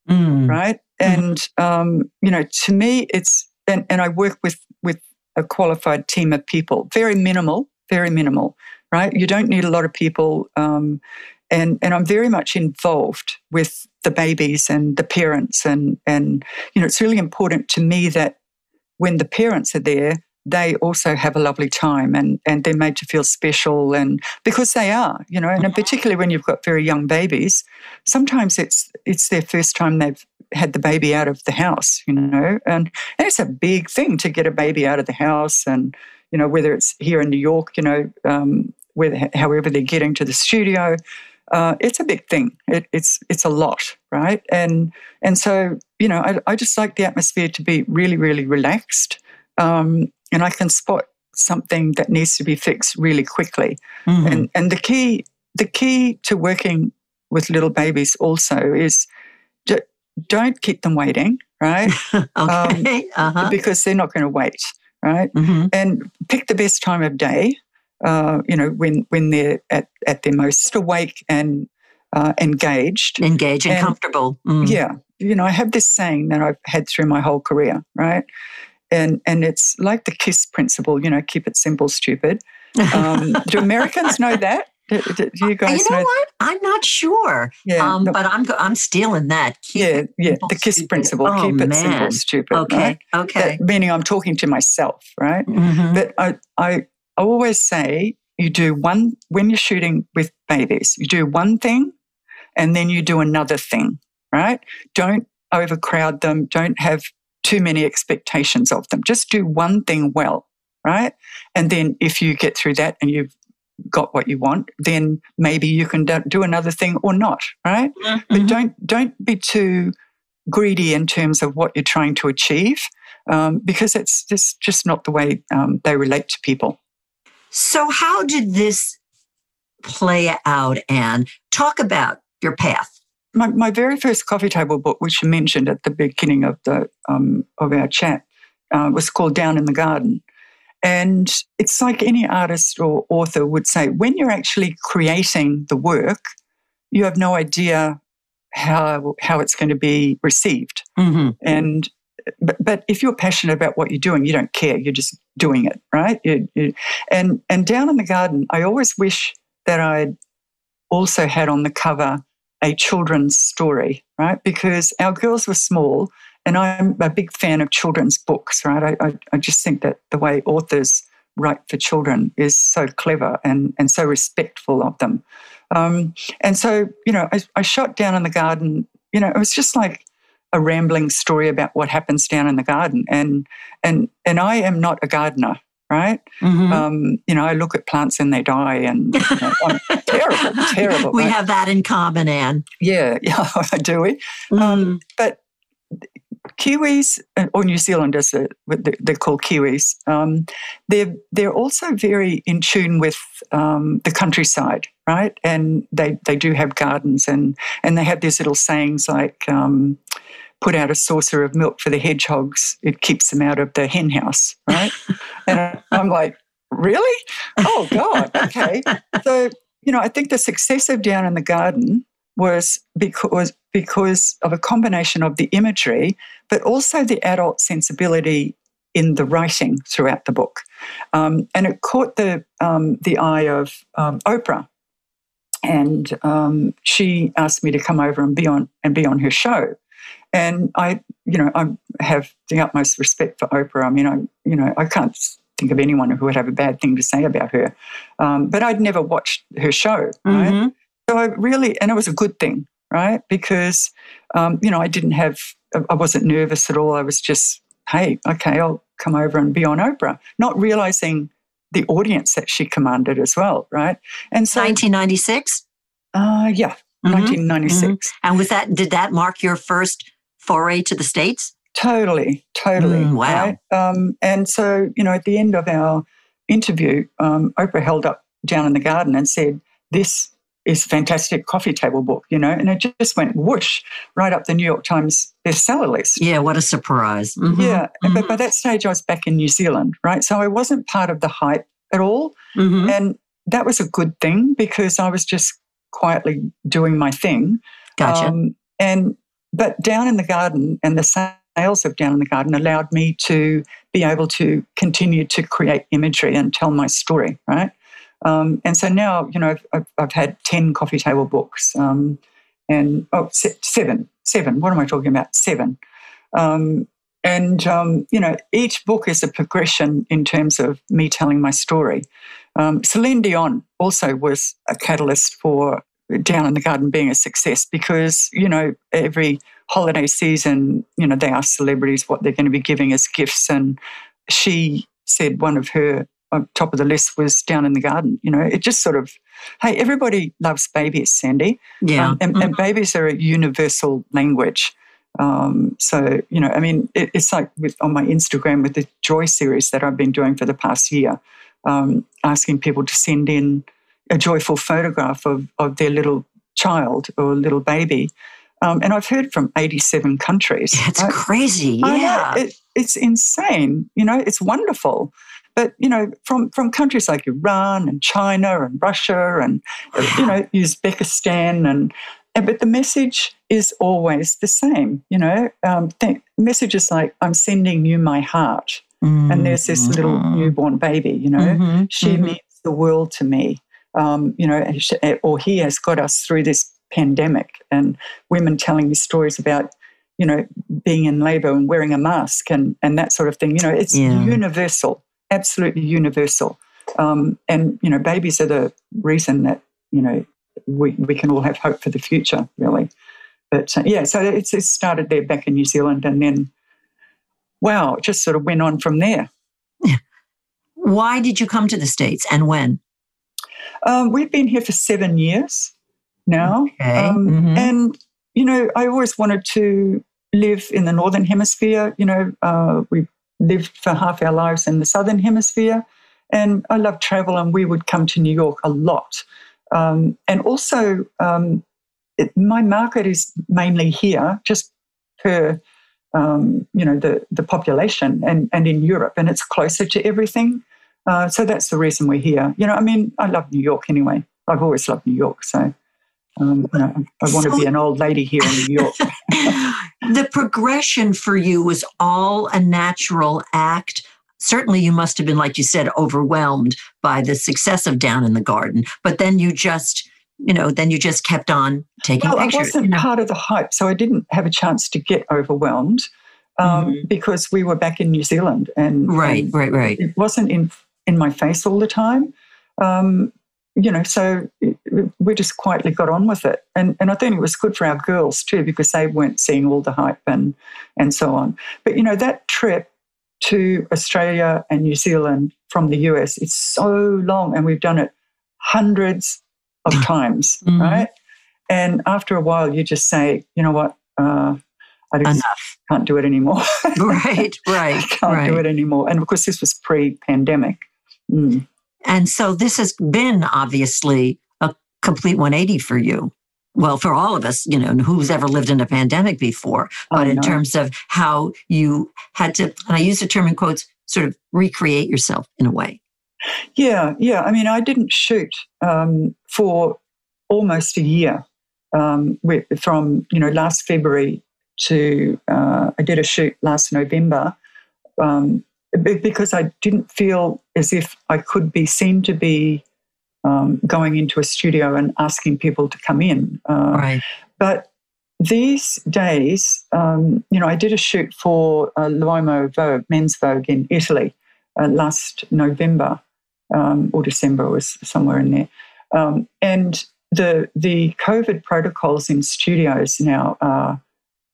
[0.10, 0.49] mm.
[0.49, 0.79] right?
[0.99, 1.63] And, mm.
[1.63, 5.01] um, you know, to me, it's, and, and I work with, with
[5.36, 8.57] a qualified team of people, very minimal, very minimal,
[8.91, 9.13] right?
[9.13, 10.47] You don't need a lot of people.
[10.55, 11.01] Um,
[11.49, 15.65] and, and I'm very much involved with the babies and the parents.
[15.65, 18.37] And, and, you know, it's really important to me that
[18.97, 20.13] when the parents are there,
[20.45, 24.73] they also have a lovely time and, and they're made to feel special and because
[24.73, 25.73] they are, you know, and mm-hmm.
[25.73, 27.63] particularly when you've got very young babies,
[28.05, 32.13] sometimes it's it's their first time they've had the baby out of the house, you
[32.13, 35.67] know, and, and it's a big thing to get a baby out of the house
[35.67, 35.95] and,
[36.31, 40.13] you know, whether it's here in New York, you know, um, whether however they're getting
[40.13, 40.95] to the studio,
[41.51, 42.57] uh, it's a big thing.
[42.67, 44.41] It, it's it's a lot, right?
[44.51, 48.45] And and so you know, I, I just like the atmosphere to be really, really
[48.45, 49.19] relaxed.
[49.57, 53.77] Um, and I can spot something that needs to be fixed really quickly.
[54.05, 54.27] Mm-hmm.
[54.27, 56.91] And and the key the key to working
[57.29, 59.07] with little babies also is
[60.27, 61.91] don't keep them waiting, right?
[62.13, 62.25] okay.
[62.35, 63.49] Um, uh-huh.
[63.49, 64.61] Because they're not going to wait,
[65.03, 65.31] right?
[65.33, 65.67] Mm-hmm.
[65.73, 67.55] And pick the best time of day.
[68.03, 71.67] Uh, you know, when when they're at, at their most awake and
[72.15, 74.39] uh, engaged, engaged and, and comfortable.
[74.47, 74.69] Mm.
[74.69, 78.23] Yeah, you know, I have this saying that I've had through my whole career, right?
[78.91, 82.41] and and it's like the kiss principle you know keep it simple stupid
[82.93, 86.85] um, do americans know that do, do you guys you know, know, what i'm not
[86.85, 90.89] sure yeah, um, no, but i'm i'm stealing that keep yeah yeah the kiss stupid.
[90.89, 92.99] principle oh, keep it simple stupid okay right?
[93.13, 95.93] okay that, meaning i'm talking to myself right mm-hmm.
[95.93, 96.85] but I, I
[97.17, 101.91] i always say you do one when you're shooting with babies you do one thing
[102.57, 103.99] and then you do another thing
[104.33, 104.59] right
[104.95, 107.03] don't overcrowd them don't have
[107.47, 109.01] too many expectations of them.
[109.07, 110.47] Just do one thing well,
[110.85, 111.13] right?
[111.55, 113.33] And then if you get through that and you've
[113.89, 117.91] got what you want, then maybe you can do another thing or not, right?
[118.03, 118.19] Mm-hmm.
[118.27, 119.93] But don't don't be too
[120.49, 122.81] greedy in terms of what you're trying to achieve,
[123.31, 126.81] um, because it's just just not the way um, they relate to people.
[127.49, 128.97] So, how did this
[129.83, 130.79] play out?
[130.89, 132.97] And talk about your path
[133.38, 136.89] my, my very first coffee table book, which you mentioned at the beginning of the
[137.08, 138.23] um, of our chat,
[138.73, 140.21] uh, was called Down in the Garden.
[140.84, 146.23] And it's like any artist or author would say, when you're actually creating the work,
[146.91, 148.00] you have no idea
[148.54, 150.84] how how it's going to be received.
[150.97, 151.30] Mm-hmm.
[151.41, 151.89] And
[152.41, 154.78] but, but if you're passionate about what you're doing, you don't care.
[154.78, 156.19] You're just doing it, right?
[156.23, 156.73] You, you,
[157.12, 159.34] and and down in the garden, I always wish
[159.65, 160.17] that I'd
[160.89, 162.23] also had on the cover
[162.63, 164.41] a children's story, right?
[164.43, 166.09] Because our girls were small,
[166.45, 168.95] and I'm a big fan of children's books, right?
[168.99, 171.03] I, I, I just think that the way authors
[171.35, 175.23] write for children is so clever and, and so respectful of them.
[175.75, 179.37] Um, and so, you know, I, I shot down in the garden, you know, it
[179.37, 180.05] was just like
[180.53, 183.05] a rambling story about what happens down in the garden.
[183.09, 183.45] And
[183.83, 185.59] and and I am not a gardener,
[185.89, 186.21] right?
[186.41, 186.73] Mm-hmm.
[186.73, 189.54] Um, you know, I look at plants and they die, and you know,
[190.06, 191.12] terrible, terrible.
[191.12, 191.32] We right?
[191.32, 192.63] have that in common, Anne.
[192.82, 193.47] Yeah, yeah,
[193.82, 194.19] do we?
[194.52, 194.62] Um, mm.
[194.62, 195.41] Um, but
[196.60, 199.95] Kiwis uh, or New Zealanders, they're called Kiwis.
[200.08, 200.45] Um,
[200.88, 203.17] they're they're also very in tune with
[203.52, 205.38] um, the countryside, right?
[205.43, 209.43] And they they do have gardens, and and they have these little sayings like.
[209.47, 209.97] Um,
[210.61, 213.87] put out a saucer of milk for the hedgehogs, it keeps them out of the
[213.87, 214.91] hen house, right?
[215.47, 216.37] and I'm like,
[216.71, 217.23] really?
[217.59, 218.81] Oh, God, okay.
[219.23, 219.49] So,
[219.83, 224.53] you know, I think the success of Down in the Garden was because, because of
[224.53, 226.17] a combination of the imagery,
[226.49, 228.55] but also the adult sensibility
[228.93, 230.61] in the writing throughout the book.
[231.13, 234.67] Um, and it caught the, um, the eye of um, Oprah.
[235.63, 239.31] And um, she asked me to come over and be on and be on her
[239.31, 239.75] show.
[240.33, 241.67] And I, you know, I
[241.99, 243.85] have the utmost respect for Oprah.
[243.85, 245.17] I mean, I, you know, I can't
[245.57, 247.75] think of anyone who would have a bad thing to say about her.
[248.19, 250.51] Um, but I'd never watched her show, right?
[250.51, 250.67] Mm-hmm.
[251.09, 253.21] So I really, and it was a good thing, right?
[253.29, 253.91] Because,
[254.35, 255.39] um, you know, I didn't have,
[255.89, 256.93] I wasn't nervous at all.
[256.93, 261.29] I was just, hey, okay, I'll come over and be on Oprah, not realizing
[261.71, 263.97] the audience that she commanded as well, right?
[264.31, 265.65] And so 1996?
[266.13, 267.13] Uh, yeah, mm-hmm.
[267.13, 267.83] 1996.
[267.83, 268.27] Mm-hmm.
[268.27, 270.11] And was that, did that mark your first
[270.47, 271.55] foray to the States?
[271.75, 273.03] Totally, totally.
[273.03, 273.45] Mm, wow.
[273.45, 273.57] Right?
[273.71, 276.03] Um, and so, you know, at the end of our
[276.47, 280.31] interview, um, Oprah held up Down in the Garden and said, This
[280.65, 283.81] is fantastic coffee table book, you know, and it just went whoosh
[284.15, 286.19] right up the New York Times bestseller list.
[286.19, 287.36] Yeah, what a surprise.
[287.36, 287.62] Mm-hmm.
[287.62, 288.13] Yeah, mm-hmm.
[288.13, 290.23] but by that stage I was back in New Zealand, right?
[290.23, 292.33] So I wasn't part of the hype at all.
[292.57, 292.89] Mm-hmm.
[292.89, 295.53] And that was a good thing because I was just
[295.91, 297.60] quietly doing my thing.
[297.97, 298.27] Gotcha.
[298.27, 299.15] Um, and
[299.53, 301.03] but down in the garden and the
[301.57, 305.86] sales of Down in the Garden allowed me to be able to continue to create
[305.91, 307.71] imagery and tell my story, right?
[308.23, 312.17] Um, and so now, you know, I've, I've had 10 coffee table books um,
[312.69, 314.60] and, oh, seven, seven.
[314.60, 315.36] What am I talking about?
[315.36, 315.77] Seven.
[316.38, 316.88] Um,
[317.23, 321.51] and, um, you know, each book is a progression in terms of me telling my
[321.51, 322.03] story.
[322.55, 325.83] Um, Celine Dion also was a catalyst for
[326.23, 329.39] Down in the Garden being a success because, you know, every
[329.69, 333.49] holiday season, you know, they ask celebrities what they're going to be giving as gifts.
[333.49, 333.77] And
[334.29, 338.19] she said one of her on top of the list was down in the garden.
[338.21, 339.11] You know, it just sort of,
[339.61, 341.59] hey, everybody loves babies, Sandy.
[341.81, 342.09] Yeah.
[342.09, 342.41] Um, and, mm-hmm.
[342.41, 344.73] and, babies are a universal language.
[345.19, 348.87] Um, so, you know, I mean, it, it's like with on my Instagram with the
[349.01, 351.19] Joy series that I've been doing for the past year,
[351.65, 353.63] um, asking people to send in
[354.09, 358.09] a joyful photograph of, of their little child or little baby.
[358.61, 360.75] Um, and I've heard from 87 countries.
[360.75, 361.11] Right?
[361.11, 361.81] crazy.
[361.83, 362.35] Yeah.
[362.37, 363.89] It, it's insane.
[363.95, 365.13] You know, it's wonderful.
[365.55, 369.63] But you know, from from countries like Iran and China and Russia and
[370.19, 371.91] you know Uzbekistan and,
[372.35, 375.03] and but the message is always the same.
[375.09, 379.31] You know, um, th- messages like "I'm sending you my heart," mm-hmm.
[379.31, 380.35] and there's this little mm-hmm.
[380.35, 381.09] newborn baby.
[381.09, 381.85] You know, mm-hmm.
[381.89, 382.25] she mm-hmm.
[382.25, 383.57] means the world to me.
[383.97, 384.63] Um, you know,
[385.23, 387.97] or he has got us through this pandemic, and
[388.29, 389.71] women telling me stories about
[390.17, 390.45] you know
[390.86, 393.57] being in labor and wearing a mask and and that sort of thing.
[393.57, 394.23] You know, it's yeah.
[394.23, 396.60] universal absolutely universal.
[396.97, 400.25] Um, and, you know, babies are the reason that, you know,
[400.65, 402.89] we, we can all have hope for the future, really.
[403.51, 406.51] But uh, yeah, so it's, it started there back in New Zealand and then,
[407.62, 409.29] wow, it just sort of went on from there.
[410.75, 412.79] Why did you come to the States and when?
[413.83, 415.73] Um, we've been here for seven years
[416.25, 416.63] now.
[416.63, 417.07] Okay.
[417.07, 417.57] Um, mm-hmm.
[417.57, 417.97] And,
[418.33, 421.95] you know, I always wanted to live in the Northern Hemisphere.
[421.97, 423.07] You know, uh, we
[423.39, 425.85] lived for half our lives in the southern hemisphere.
[426.31, 429.23] And I love travel, and we would come to New York a lot.
[429.71, 431.63] Um, and also, um,
[432.17, 434.73] it, my market is mainly here, just
[435.23, 435.61] per
[436.13, 440.63] um, you know the the population, and and in Europe, and it's closer to everything.
[441.07, 442.53] Uh, so that's the reason we're here.
[442.57, 444.23] You know, I mean, I love New York anyway.
[444.47, 445.73] I've always loved New York, so
[446.39, 448.95] um, you know, I want so, to be an old lady here in New York.
[450.13, 454.05] the progression for you was all a natural act.
[454.39, 458.33] Certainly, you must have been, like you said, overwhelmed by the success of Down in
[458.33, 458.83] the Garden.
[459.03, 462.55] But then you just, you know, then you just kept on taking well, pictures.
[462.55, 462.97] I wasn't you know?
[462.97, 466.01] part of the hype, so I didn't have a chance to get overwhelmed
[466.59, 467.07] um, mm-hmm.
[467.07, 469.99] because we were back in New Zealand, and right, and right, right.
[469.99, 470.71] It wasn't in
[471.07, 472.33] in my face all the time.
[472.79, 473.33] Um,
[473.75, 474.49] you know, so
[475.19, 476.63] we just quietly got on with it.
[476.75, 479.67] And, and I think it was good for our girls too, because they weren't seeing
[479.67, 480.55] all the hype and,
[480.99, 481.57] and so on.
[481.83, 482.91] But, you know, that trip
[483.45, 486.89] to Australia and New Zealand from the US is so
[487.23, 488.11] long, and we've done it
[488.57, 489.41] hundreds
[489.85, 490.81] of times, mm-hmm.
[490.81, 491.09] right?
[491.69, 493.95] And after a while, you just say, you know what?
[494.17, 494.55] Uh,
[495.13, 495.77] I just Enough.
[495.89, 496.61] can't do it anymore.
[496.97, 497.95] right, right.
[497.95, 498.47] I can't right.
[498.47, 499.09] do it anymore.
[499.09, 500.77] And of course, this was pre pandemic.
[501.31, 501.67] Mm.
[502.05, 506.31] And so this has been obviously a complete 180 for you.
[506.73, 510.27] Well, for all of us, you know, who's ever lived in a pandemic before, but
[510.27, 514.27] in terms of how you had to, and I use the term in quotes, sort
[514.27, 515.99] of recreate yourself in a way.
[516.75, 517.41] Yeah, yeah.
[517.41, 519.97] I mean, I didn't shoot um, for
[520.49, 521.43] almost a year
[521.95, 522.39] um,
[522.79, 524.43] from, you know, last February
[524.81, 527.55] to, uh, I did a shoot last November
[528.21, 528.63] um,
[529.04, 532.84] because I didn't feel as if I could be seen to be
[533.43, 536.60] um, going into a studio and asking people to come in.
[536.69, 537.21] Uh, right.
[537.60, 537.91] But
[538.39, 543.65] these days, um, you know, I did a shoot for uh, L'Uomo Vogue, Men's Vogue
[543.67, 544.36] in Italy
[544.80, 546.19] uh, last November
[546.73, 548.69] um, or December was somewhere in there,
[549.13, 554.02] um, and the the COVID protocols in studios now are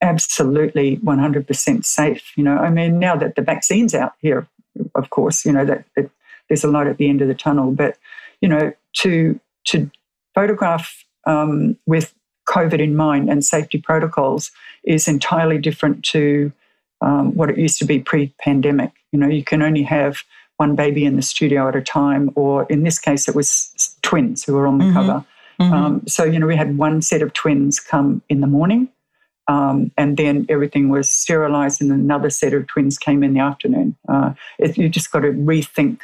[0.04, 2.38] absolutely 100% safe.
[2.38, 4.48] You know, I mean, now that the vaccine's out here,
[4.94, 6.10] of course, you know that, that
[6.48, 7.98] there's a light at the end of the tunnel, but
[8.42, 9.90] you know, to to
[10.36, 12.14] photograph um, with
[12.50, 14.52] COVID in mind and safety protocols
[14.84, 16.52] is entirely different to
[17.02, 18.92] um, what it used to be pre-pandemic.
[19.12, 20.24] You know, you can only have
[20.58, 24.44] one baby in the studio at a time, or in this case, it was twins
[24.44, 24.94] who were on the mm-hmm.
[24.94, 25.26] cover.
[25.62, 25.74] Mm-hmm.
[25.74, 28.90] Um, so you know, we had one set of twins come in the morning,
[29.48, 33.96] um, and then everything was sterilized, and another set of twins came in the afternoon.
[34.08, 36.00] Uh, it, you just got to rethink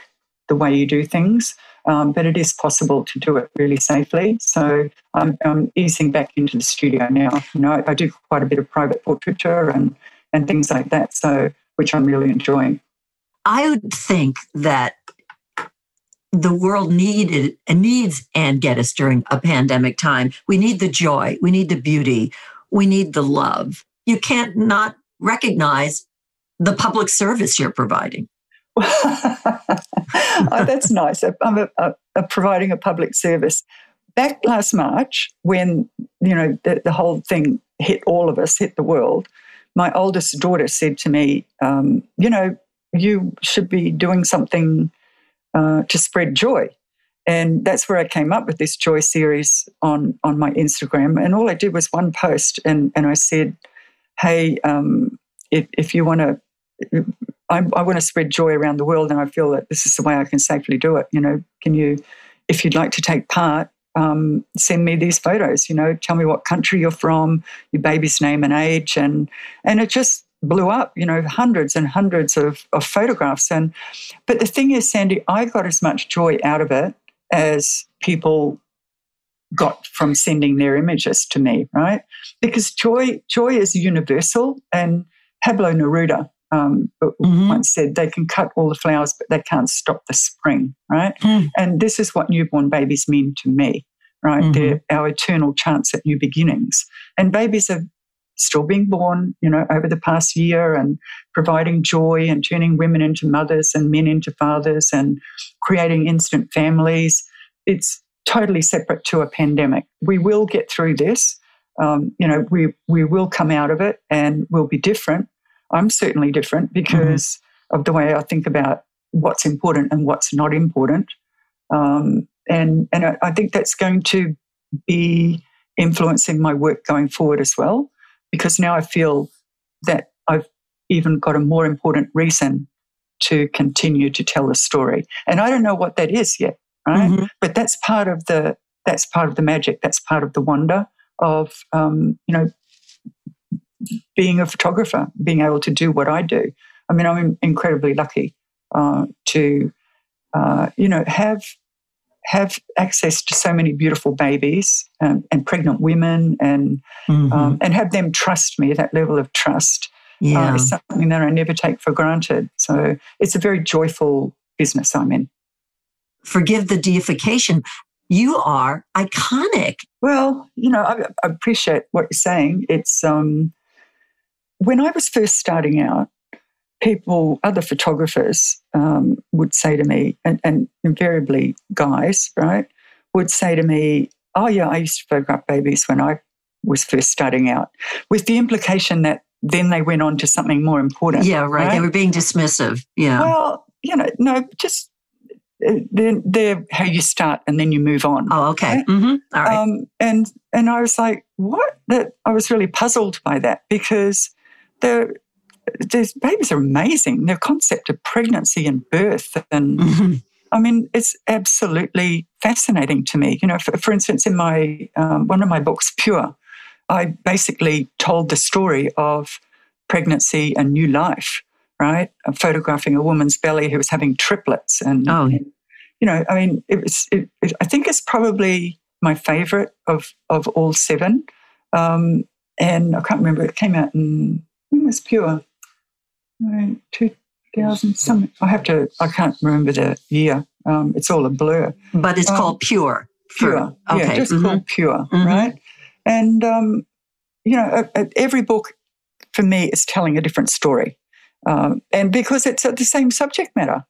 [0.48, 4.38] the way you do things um, but it is possible to do it really safely.
[4.40, 7.44] So I'm, I'm, easing back into the studio now.
[7.54, 9.96] You know, I do quite a bit of private portraiture and
[10.32, 11.14] and things like that.
[11.14, 12.80] So which I'm really enjoying.
[13.46, 14.96] I would think that
[16.32, 20.32] the world needed and needs Anne Geddes during a pandemic time.
[20.48, 22.32] We need the joy, we need the beauty,
[22.72, 23.86] we need the love.
[24.06, 26.06] You can't not recognize
[26.60, 28.28] the public service you're providing.
[28.78, 31.24] oh, that's nice.
[31.42, 33.64] I'm a, a, a providing a public service.
[34.16, 35.90] Back last March, when
[36.22, 39.28] you know the, the, whole thing hit all of us, hit the world,
[39.76, 42.58] my oldest daughter said to me, um, "You know,
[42.94, 44.92] you should be doing something
[45.54, 46.70] uh, to spread joy."
[47.30, 51.24] And that's where I came up with this joy series on on my Instagram.
[51.24, 53.56] And all I did was one post, and and I said,
[54.20, 55.20] "Hey, um,
[55.52, 57.06] if if you want to
[57.52, 59.96] I, I want to spread joy around the world, and I feel that this is
[59.96, 61.06] the way I can safely do it.
[61.12, 61.98] You know, can you,
[62.48, 65.70] if you'd like to take part, um, send me these photos.
[65.70, 69.30] You know, tell me what country you're from, your baby's name and age, and
[69.64, 70.94] and it just blew up.
[70.96, 73.52] You know, hundreds and hundreds of, of photographs.
[73.52, 73.72] And
[74.26, 76.96] but the thing is, Sandy, I got as much joy out of it
[77.32, 78.60] as people
[79.56, 82.02] got from sending their images to me, right?
[82.42, 85.06] Because joy joy is universal, and
[85.44, 87.50] Pablo Neruda um, mm-hmm.
[87.50, 91.18] once said they can cut all the flowers, but they can't stop the spring, right?
[91.20, 91.50] Mm.
[91.58, 93.86] And this is what newborn babies mean to me,
[94.24, 94.44] right?
[94.44, 94.52] Mm-hmm.
[94.52, 96.86] They're our eternal chance at new beginnings.
[97.18, 97.82] And babies are
[98.40, 100.98] still being born, you know, over the past year and
[101.34, 105.20] providing joy and turning women into mothers and men into fathers and
[105.62, 107.24] creating instant families.
[107.66, 109.86] It's totally separate to a pandemic.
[110.02, 111.38] We will get through this.
[111.82, 115.30] Um, you know, we we will come out of it and we'll be different
[115.72, 117.40] I'm certainly different because
[117.72, 117.80] mm-hmm.
[117.80, 121.12] of the way I think about what's important and what's not important.
[121.74, 124.36] Um, and and I, I think that's going to
[124.88, 125.44] be
[125.78, 127.90] influencing my work going forward as well,
[128.32, 129.30] because now I feel
[129.84, 130.48] that I've
[130.90, 132.68] even got a more important reason
[133.22, 135.04] to continue to tell the story.
[135.28, 137.10] And I don't know what that is yet, right?
[137.10, 137.26] Mm-hmm.
[137.42, 139.82] But that's part of the that's part of the magic.
[139.82, 140.88] That's part of the wonder
[141.20, 142.50] of um, you know
[144.16, 146.52] being a photographer, being able to do what I do.
[146.90, 148.36] I mean, I'm incredibly lucky
[148.74, 149.72] uh, to,
[150.34, 151.44] uh, you know, have
[152.30, 157.34] have access to so many beautiful babies and, and pregnant women, and mm-hmm.
[157.34, 158.72] um, and have them trust me.
[158.72, 159.90] That level of trust
[160.22, 160.52] yeah.
[160.52, 162.52] uh, is something that I never take for granted.
[162.58, 165.28] So it's a very joyful business I'm in.
[166.24, 167.64] Forgive the deification.
[168.10, 169.78] You are iconic.
[170.04, 172.66] Well, you know, I, I appreciate what you're saying.
[172.70, 173.54] It's um,
[174.60, 176.10] when I was first starting out,
[176.82, 182.66] people, other photographers um, would say to me, and, and, invariably guys, right,
[183.14, 186.20] would say to me, Oh, yeah, I used to photograph babies when I
[186.64, 187.70] was first starting out,
[188.10, 191.26] with the implication that then they went on to something more important.
[191.26, 191.52] Yeah, right.
[191.52, 191.72] right?
[191.72, 192.86] They were being dismissive.
[192.96, 193.22] Yeah.
[193.22, 194.92] Well, you know, no, just
[195.68, 198.28] uh, they're, they're how you start and then you move on.
[198.32, 198.78] Oh, okay.
[198.78, 198.88] Right?
[198.88, 199.16] Mm-hmm.
[199.38, 199.58] All right.
[199.58, 201.80] Um, and and I was like, what?
[201.88, 204.30] That I was really puzzled by that because
[204.82, 205.16] they're,
[205.80, 207.26] these babies are amazing.
[207.26, 210.14] Their concept of pregnancy and birth, and mm-hmm.
[210.52, 213.40] I mean, it's absolutely fascinating to me.
[213.42, 216.36] You know, for, for instance, in my um, one of my books, Pure,
[216.90, 219.40] I basically told the story of
[219.88, 221.44] pregnancy and new life.
[221.82, 225.28] Right, I'm photographing a woman's belly who was having triplets, and, oh.
[225.28, 227.08] you know, I mean, it was.
[227.10, 231.24] It, it, I think it's probably my favorite of of all seven.
[231.72, 232.26] Um,
[232.60, 233.46] and I can't remember.
[233.46, 235.44] It came out in when was Pure?
[236.42, 238.32] Right, 2000 something.
[238.42, 240.46] I have to, I can't remember the year.
[240.66, 241.74] Um, it's all a blur.
[241.94, 243.08] But it's um, called Pure.
[243.38, 243.76] Pure.
[243.88, 244.08] For, okay.
[244.08, 244.46] Yeah, just mm-hmm.
[244.46, 245.28] called Pure, mm-hmm.
[245.28, 245.62] right?
[246.06, 246.86] And, um,
[247.44, 248.74] you know, every book
[249.34, 250.98] for me is telling a different story.
[251.46, 253.86] Um, and because it's the same subject matter.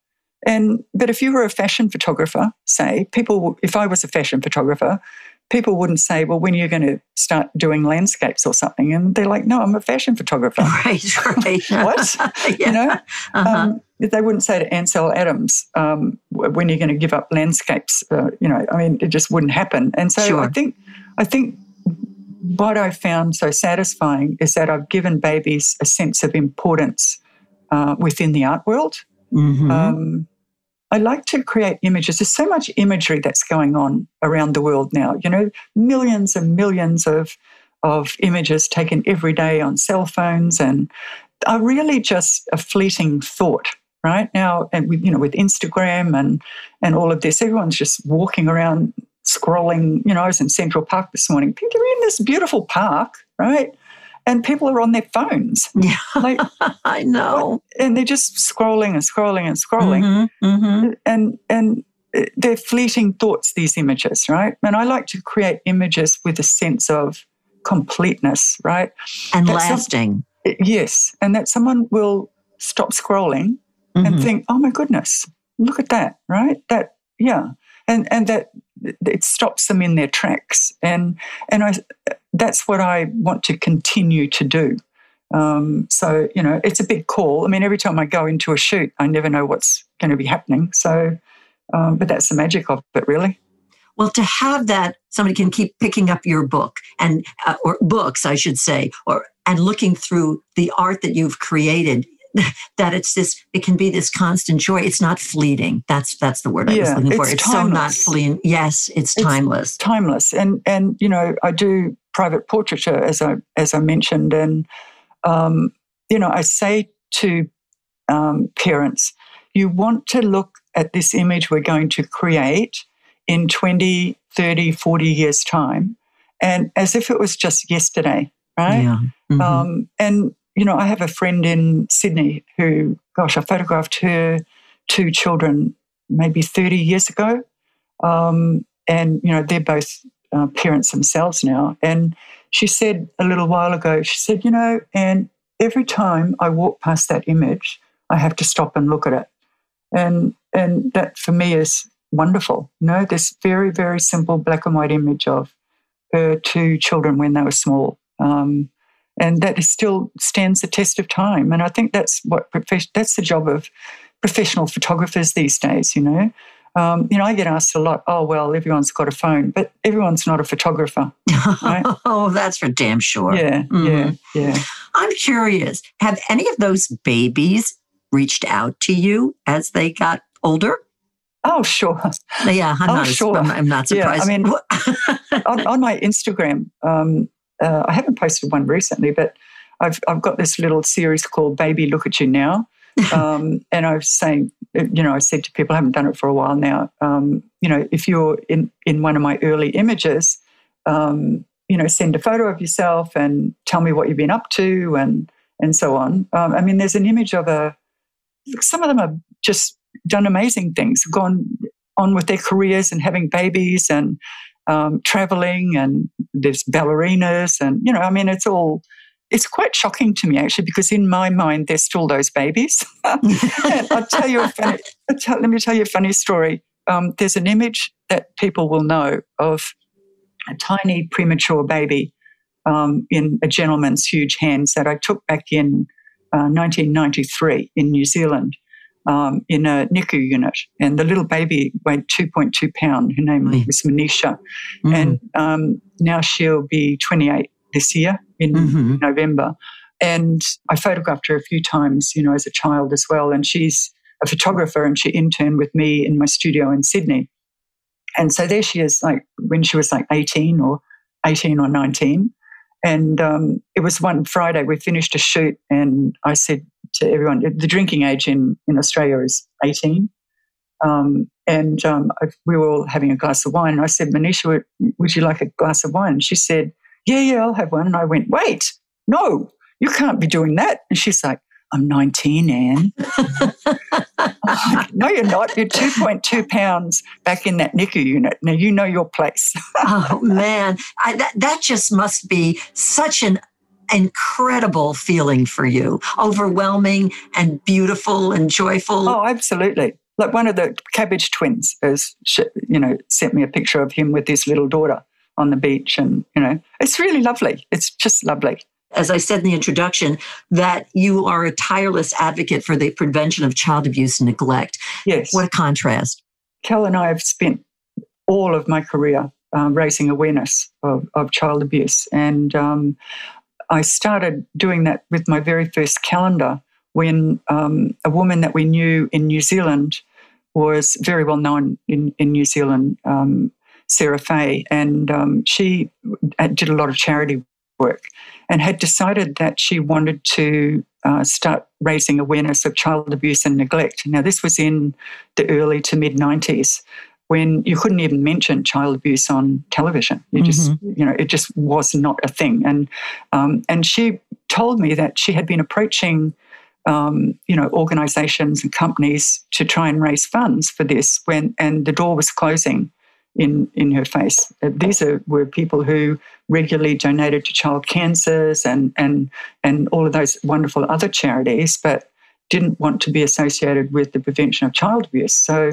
[0.45, 4.41] And but if you were a fashion photographer, say people, if I was a fashion
[4.41, 5.02] photographer,
[5.50, 9.16] people wouldn't say, "Well, when are you going to start doing landscapes or something?" And
[9.16, 11.62] they're like, "No, I'm a fashion photographer." Right, right.
[11.86, 12.16] what?
[12.60, 12.68] yeah.
[12.68, 12.89] You know,
[13.34, 13.50] uh-huh.
[13.50, 17.28] um, they wouldn't say to Ansel Adams, um, "When are you going to give up
[17.32, 19.91] landscapes?" Uh, you know, I mean, it just wouldn't happen.
[19.95, 20.41] And so sure.
[20.41, 20.76] I think,
[21.18, 21.58] I think
[22.58, 27.20] what I found so satisfying is that I've given babies a sense of importance
[27.72, 29.04] uh, within the art world.
[29.34, 29.72] Mm-hmm.
[29.72, 30.28] Um,
[30.92, 32.18] I like to create images.
[32.18, 35.16] There's so much imagery that's going on around the world now.
[35.24, 37.38] You know, millions and millions of
[37.84, 40.92] of images taken every day on cell phones and
[41.48, 43.70] are really just a fleeting thought
[44.04, 46.42] right now and with you know with instagram and
[46.82, 48.94] and all of this everyone's just walking around
[49.26, 53.14] scrolling you know i was in central park this morning you're in this beautiful park
[53.38, 53.78] right
[54.30, 55.70] and people are on their phones.
[55.82, 56.40] Yeah, like,
[56.86, 57.64] I know.
[57.80, 60.90] And they're just scrolling and scrolling and scrolling, mm-hmm, mm-hmm.
[61.06, 61.84] and and
[62.36, 63.54] they're fleeting thoughts.
[63.54, 64.56] These images, right?
[64.64, 67.26] And I like to create images with a sense of
[67.64, 68.92] completeness, right?
[69.34, 70.24] And that lasting.
[70.46, 73.58] Some, yes, and that someone will stop scrolling
[73.96, 74.06] mm-hmm.
[74.06, 75.26] and think, "Oh my goodness,
[75.58, 76.58] look at that!" Right?
[76.68, 77.48] That yeah,
[77.88, 78.52] and and that
[78.84, 80.74] it stops them in their tracks.
[80.82, 81.18] And
[81.50, 81.74] and I
[82.34, 84.78] that's what I want to continue to do.
[85.34, 87.46] Um, so you know, it's a big call.
[87.46, 90.18] I mean, every time I go into a shoot, I never know what's going to
[90.18, 90.72] be happening.
[90.74, 91.18] So,
[91.74, 93.40] um, but that's the magic of it, really.
[93.96, 98.26] Well, to have that, somebody can keep picking up your book and uh, or books,
[98.26, 102.06] I should say, or and looking through the art that you've created
[102.78, 106.50] that it's this it can be this constant joy it's not fleeting that's that's the
[106.50, 110.32] word i was looking for it's, it's so not fleeting yes it's, it's timeless timeless
[110.32, 114.65] and and you know i do private portraiture as i as i mentioned and
[115.24, 115.72] um,
[116.09, 117.49] you know i say to
[118.09, 119.13] um, parents
[119.53, 122.86] you want to look at this image we're going to create
[123.28, 125.95] in 20 30 40 years time
[126.41, 128.99] and as if it was just yesterday right yeah.
[129.32, 129.41] Mm-hmm.
[129.41, 134.39] Um, and you know, I have a friend in Sydney who, gosh, I photographed her
[134.89, 135.74] two children
[136.09, 137.43] maybe 30 years ago.
[138.03, 141.78] Um, and, you know, they're both uh, parents themselves now.
[141.82, 142.16] And
[142.52, 146.80] she said a little while ago, she said, you know, and every time I walk
[146.82, 149.28] past that image, I have to stop and look at it.
[149.96, 152.72] And, and that for me is wonderful.
[152.80, 155.54] You know, this very, very simple black and white image of
[156.14, 158.00] her two children when they were small.
[158.20, 158.70] Um,
[159.20, 161.52] and that still stands the test of time.
[161.52, 162.50] And I think that's what
[162.94, 163.70] that's the job of
[164.22, 165.96] professional photographers these days.
[165.96, 166.34] You know,
[166.76, 168.03] um, you know, I get asked a lot.
[168.07, 171.11] Oh well, everyone's got a phone, but everyone's not a photographer.
[171.61, 171.84] Right?
[172.05, 173.34] oh, that's for damn sure.
[173.34, 173.86] Yeah, mm-hmm.
[173.86, 174.57] yeah, yeah.
[174.95, 175.82] I'm curious.
[175.99, 177.76] Have any of those babies
[178.11, 180.78] reached out to you as they got older?
[181.43, 182.01] Oh, sure.
[182.45, 183.38] Yeah, I'm, oh, not, sure.
[183.38, 184.28] I'm, I'm not surprised.
[184.28, 184.53] Yeah, I mean,
[185.45, 187.30] on, on, my Instagram, um,
[187.61, 189.36] uh, I haven't posted one recently, but
[189.80, 192.67] I've I've got this little series called Baby Look at You Now.
[193.14, 196.18] Um, and I was saying, you know, I said to people, I haven't done it
[196.18, 196.91] for a while now.
[197.02, 200.38] Um, you know, if you're in in one of my early images,
[200.86, 204.50] um, you know, send a photo of yourself and tell me what you've been up
[204.52, 205.32] to and
[205.62, 206.28] and so on.
[206.34, 207.76] Um, I mean, there's an image of a.
[208.62, 209.78] Some of them have just
[210.08, 211.45] done amazing things, gone
[211.97, 214.18] on with their careers and having babies and
[214.68, 218.84] um, traveling and there's ballerinas and you know i mean it's all
[219.32, 224.06] it's quite shocking to me actually because in my mind they're still those babies i'll
[224.08, 224.80] tell you a funny
[225.28, 229.22] let me tell you a funny story um, there's an image that people will know
[229.38, 229.74] of
[230.50, 232.14] a tiny premature baby
[232.66, 235.86] um, in a gentleman's huge hands that i took back in
[236.34, 238.56] uh, 1993 in new zealand
[239.06, 243.14] um, in a NICU unit, and the little baby weighed 2.2 pound.
[243.18, 243.66] Her name mm.
[243.66, 244.38] was Manisha,
[244.86, 244.94] mm.
[244.94, 248.95] and um, now she'll be 28 this year in mm-hmm.
[249.01, 249.53] November.
[250.01, 253.32] And I photographed her a few times, you know, as a child as well.
[253.32, 253.91] And she's
[254.24, 257.30] a photographer, and she interned with me in my studio in Sydney.
[258.17, 260.80] And so there she is, like when she was like 18 or
[261.26, 262.34] 18 or 19.
[262.84, 266.65] And um, it was one Friday, we finished a shoot, and I said
[266.95, 270.09] to everyone, the drinking age in, in Australia is 18.
[270.84, 272.11] Um, and um,
[272.45, 273.74] we were all having a glass of wine.
[273.74, 274.63] And I said, Manisha, would,
[274.97, 276.13] would you like a glass of wine?
[276.13, 276.72] And she said,
[277.10, 277.88] Yeah, yeah, I'll have one.
[277.88, 278.72] And I went, Wait,
[279.07, 280.82] no, you can't be doing that.
[280.91, 281.39] And she's like,
[281.74, 282.93] I'm 19, Anne.
[284.93, 285.57] no, you're not.
[285.57, 288.38] You're 2.2 pounds back in that NICU unit.
[288.43, 289.53] Now you know your place.
[289.78, 290.78] oh, man.
[291.03, 293.39] I, that, that just must be such an
[293.91, 299.10] incredible feeling for you, overwhelming and beautiful and joyful.
[299.10, 299.93] Oh, absolutely.
[300.20, 302.16] Like one of the cabbage twins has,
[302.68, 305.03] you know, sent me a picture of him with his little daughter
[305.40, 305.98] on the beach.
[305.98, 307.66] And, you know, it's really lovely.
[307.72, 308.60] It's just lovely
[308.94, 310.18] as I said in the introduction,
[310.52, 314.80] that you are a tireless advocate for the prevention of child abuse and neglect.
[315.06, 315.34] Yes.
[315.34, 316.24] What a contrast.
[316.64, 317.64] Kel and I have spent
[318.28, 322.08] all of my career um, raising awareness of, of, child abuse.
[322.12, 322.98] And um,
[323.70, 326.62] I started doing that with my very first calendar
[326.94, 330.02] when um, a woman that we knew in New Zealand
[330.54, 333.52] was very well known in, in New Zealand, um,
[333.90, 335.90] Sarah Fay, and um, she
[336.54, 337.44] did a lot of charity
[337.80, 338.04] work
[338.50, 343.56] and had decided that she wanted to uh, start raising awareness of child abuse and
[343.58, 344.06] neglect.
[344.06, 344.94] Now, this was in
[345.36, 346.82] the early to mid 90s
[347.28, 350.24] when you couldn't even mention child abuse on television.
[350.32, 350.94] You just, mm-hmm.
[350.98, 352.64] you know, it just was not a thing.
[352.66, 352.90] And
[353.32, 354.20] um, and she
[354.50, 356.34] told me that she had been approaching,
[356.86, 361.86] um, you know, organisations and companies to try and raise funds for this when and
[361.86, 362.92] the door was closing
[363.40, 364.54] in in her face.
[364.62, 366.20] Uh, these are were people who
[366.50, 369.32] regularly donated to child cancers and and
[369.64, 372.12] and all of those wonderful other charities, but
[372.50, 375.34] didn't want to be associated with the prevention of child abuse.
[375.34, 375.72] So,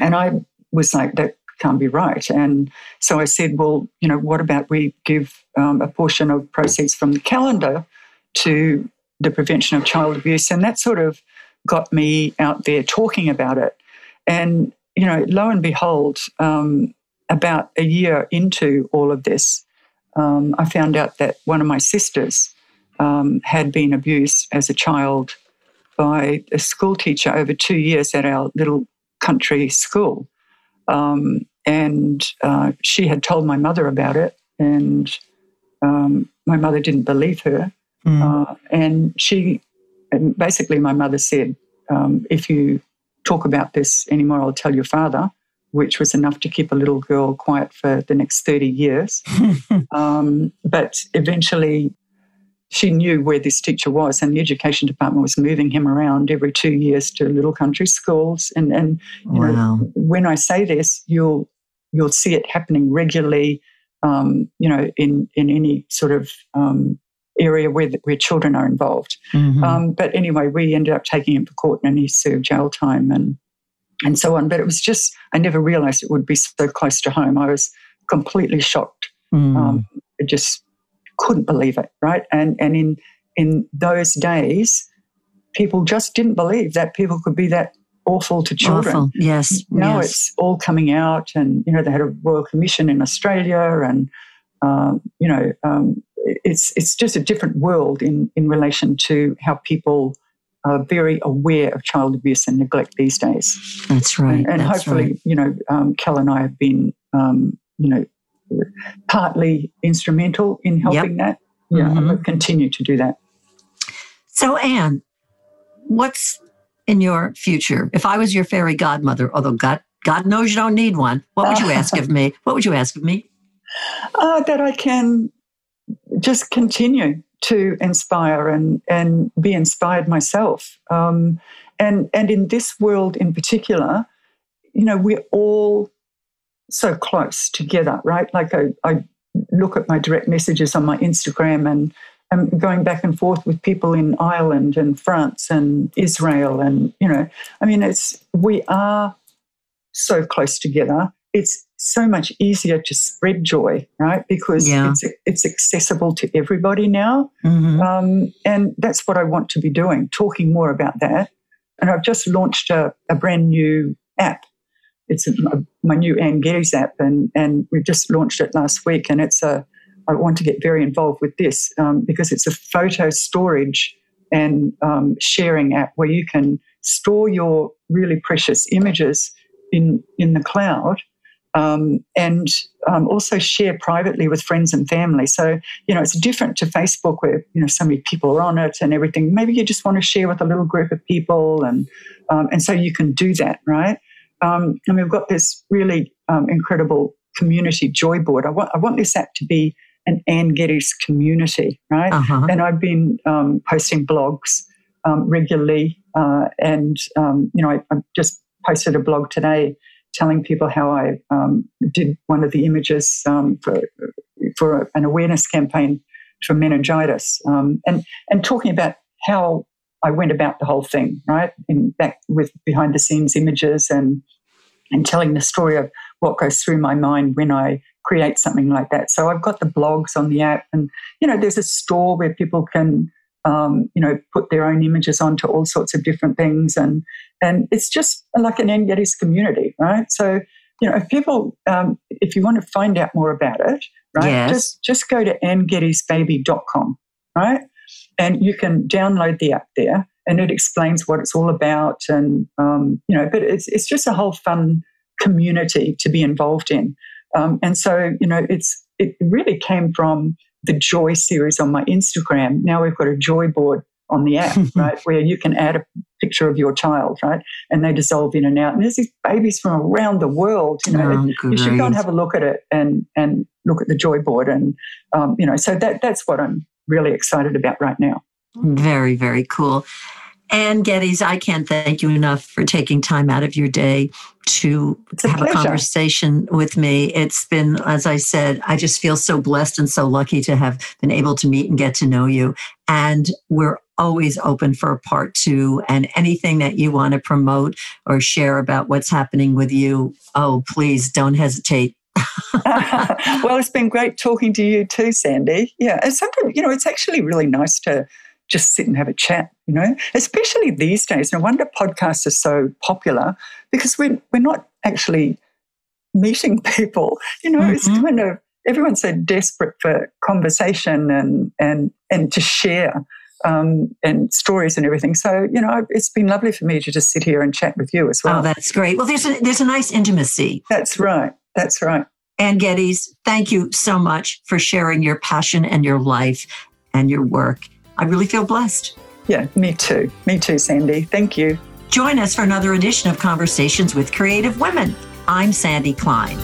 [0.00, 2.28] and I was like, that can't be right.
[2.30, 2.70] And
[3.00, 6.94] so I said, well, you know, what about we give um, a portion of proceeds
[6.94, 7.84] from the calendar
[8.34, 10.50] to the prevention of child abuse?
[10.50, 11.20] And that sort of
[11.66, 13.76] got me out there talking about it.
[14.26, 16.92] And you know, lo and behold, um,
[17.28, 19.64] about a year into all of this,
[20.16, 22.52] um, I found out that one of my sisters
[22.98, 25.36] um, had been abused as a child
[25.96, 28.88] by a school teacher over two years at our little
[29.20, 30.26] country school.
[30.88, 35.16] Um, and uh, she had told my mother about it, and
[35.80, 37.72] um, my mother didn't believe her.
[38.04, 38.22] Mm.
[38.50, 39.60] Uh, and she,
[40.10, 41.54] and basically, my mother said,
[41.88, 42.80] um, if you
[43.28, 45.30] talk about this anymore, I'll tell your father,
[45.72, 49.22] which was enough to keep a little girl quiet for the next 30 years.
[49.92, 51.92] um, but eventually,
[52.70, 56.52] she knew where this teacher was, and the education department was moving him around every
[56.52, 58.52] two years to little country schools.
[58.56, 59.52] And, and you wow.
[59.52, 61.48] know, when I say this, you'll
[61.92, 63.62] you'll see it happening regularly.
[64.02, 66.98] Um, you know, in in any sort of um,
[67.38, 69.16] area where, where children are involved.
[69.32, 69.64] Mm-hmm.
[69.64, 73.10] Um, but anyway, we ended up taking him to court and he served jail time
[73.10, 73.36] and,
[74.04, 74.48] and so on.
[74.48, 77.38] But it was just, I never realized it would be so close to home.
[77.38, 77.70] I was
[78.08, 79.10] completely shocked.
[79.34, 79.56] Mm.
[79.56, 79.86] Um,
[80.20, 80.62] I just
[81.18, 82.24] couldn't believe it, right?
[82.32, 82.96] And, and in,
[83.36, 84.88] in those days,
[85.54, 87.74] people just didn't believe that people could be that
[88.08, 88.96] awful to children.
[88.96, 89.10] Awful.
[89.14, 89.64] Yes.
[89.70, 90.10] Now yes.
[90.10, 94.08] it's all coming out, and you know they had a royal commission in Australia, and
[94.62, 96.02] um, you know um,
[96.44, 100.14] it's it's just a different world in in relation to how people
[100.64, 103.84] are very aware of child abuse and neglect these days.
[103.88, 104.34] That's right.
[104.34, 105.20] And, and That's hopefully, right.
[105.24, 108.04] you know, um, Kel and I have been, um, you know,
[109.08, 111.26] partly instrumental in helping yep.
[111.26, 111.38] that.
[111.70, 111.98] Yeah, mm-hmm.
[111.98, 113.16] and we'll continue to do that.
[114.26, 115.02] So, Anne,
[115.86, 116.40] what's
[116.86, 117.90] in your future?
[117.92, 121.48] If I was your fairy godmother, although God God knows you don't need one, what
[121.48, 122.32] would you ask of me?
[122.44, 123.28] What would you ask of me?
[124.14, 125.30] Uh, that I can
[126.18, 130.78] just continue to inspire and and be inspired myself.
[130.90, 131.40] Um,
[131.78, 134.06] and and in this world in particular,
[134.72, 135.90] you know, we're all
[136.70, 138.32] so close together, right?
[138.34, 139.04] Like I, I
[139.52, 141.94] look at my direct messages on my Instagram and
[142.30, 147.08] I'm going back and forth with people in Ireland and France and Israel and you
[147.08, 147.28] know,
[147.60, 149.14] I mean, it's we are
[149.92, 151.12] so close together.
[151.32, 154.24] It's so much easier to spread joy, right?
[154.28, 154.90] Because yeah.
[154.90, 157.80] it's it's accessible to everybody now, mm-hmm.
[157.80, 161.30] um, and that's what I want to be doing, talking more about that.
[161.80, 164.44] And I've just launched a, a brand new app.
[165.06, 165.32] It's a,
[165.84, 169.06] my new Anne Geddes app, and and we just launched it last week.
[169.08, 169.64] And it's a
[170.08, 173.94] I want to get very involved with this um, because it's a photo storage
[174.32, 179.30] and um, sharing app where you can store your really precious images
[179.70, 181.00] in in the cloud
[181.54, 182.48] um, and
[182.86, 185.26] um, also share privately with friends and family.
[185.26, 188.58] So, you know, it's different to Facebook where, you know, so many people are on
[188.58, 189.34] it and everything.
[189.34, 191.64] Maybe you just want to share with a little group of people.
[191.64, 191.88] And,
[192.30, 193.98] um, and so you can do that, right?
[194.42, 198.46] Um, and we've got this really um, incredible community joy board.
[198.46, 199.74] I want, I want this app to be
[200.06, 202.12] an Anne Geddes community, right?
[202.12, 202.46] Uh-huh.
[202.48, 204.62] And I've been um, posting blogs
[205.06, 209.76] regularly Uh, and, um, you know, I, I, just posted a blog today
[210.14, 213.82] telling people how I um, did one of the images um, for,
[214.56, 216.00] for an awareness campaign
[216.44, 218.96] for meningitis um, and, and talking about
[219.26, 219.66] how
[220.04, 221.52] I went about the whole thing, right?
[221.68, 224.22] In back with behind the scenes images and
[224.90, 225.90] and telling the story of
[226.20, 229.10] what goes through my mind when I create something like that.
[229.10, 230.88] So I've got the blogs on the app, and
[231.20, 233.10] you know, there's a store where people can,
[233.44, 237.02] um, you know, put their own images onto all sorts of different things, and
[237.42, 238.88] and it's just like an Anne
[239.20, 240.10] community, right?
[240.10, 240.40] So
[240.80, 243.84] you know, if people, um, if you want to find out more about it,
[244.14, 244.50] right, yes.
[244.50, 246.98] just just go to annegeddesbaby.com,
[247.36, 247.60] right,
[248.18, 252.46] and you can download the app there, and it explains what it's all about, and
[252.58, 254.82] um, you know, but it's it's just a whole fun
[255.20, 256.94] community to be involved in.
[257.36, 261.84] Um, and so, you know, it's it really came from the Joy series on my
[261.84, 262.62] Instagram.
[262.62, 265.84] Now we've got a Joy board on the app, right, where you can add a
[266.20, 268.74] picture of your child, right, and they dissolve in and out.
[268.74, 270.80] And there's these babies from around the world.
[270.86, 273.82] You know, oh, you should go and have a look at it and and look
[273.82, 274.74] at the Joy board, and
[275.12, 278.22] um, you know, so that that's what I'm really excited about right now.
[278.56, 279.84] Very very cool.
[280.50, 284.10] Anne Geddes, I can't thank you enough for taking time out of your day
[284.46, 285.52] to a have pleasure.
[285.52, 287.12] a conversation with me.
[287.14, 290.96] It's been, as I said, I just feel so blessed and so lucky to have
[291.00, 292.54] been able to meet and get to know you.
[292.88, 297.74] And we're always open for a part two and anything that you want to promote
[298.06, 300.14] or share about what's happening with you.
[300.34, 301.94] Oh, please don't hesitate.
[302.64, 305.74] well, it's been great talking to you too, Sandy.
[305.78, 308.06] Yeah, it's something, you know, it's actually really nice to
[308.48, 311.32] just sit and have a chat, you know, especially these days.
[311.32, 313.36] No wonder podcasts are so popular
[313.70, 315.38] because we're, we're not actually
[316.14, 317.18] meeting people.
[317.42, 317.74] You know, mm-hmm.
[317.74, 323.04] it's kind of everyone's so desperate for conversation and and and to share
[323.44, 325.14] um, and stories and everything.
[325.14, 327.92] So you know, it's been lovely for me to just sit here and chat with
[327.92, 328.40] you as well.
[328.40, 328.96] Oh, that's great.
[328.96, 330.62] Well, there's a there's a nice intimacy.
[330.68, 331.32] That's right.
[331.54, 332.06] That's right.
[332.40, 336.46] Anne Geddes, thank you so much for sharing your passion and your life
[336.94, 337.68] and your work.
[337.98, 338.98] I really feel blessed.
[339.26, 340.10] Yeah, me too.
[340.26, 341.02] Me too, Sandy.
[341.02, 341.58] Thank you.
[341.90, 344.94] Join us for another edition of Conversations with Creative Women.
[345.26, 346.38] I'm Sandy Klein.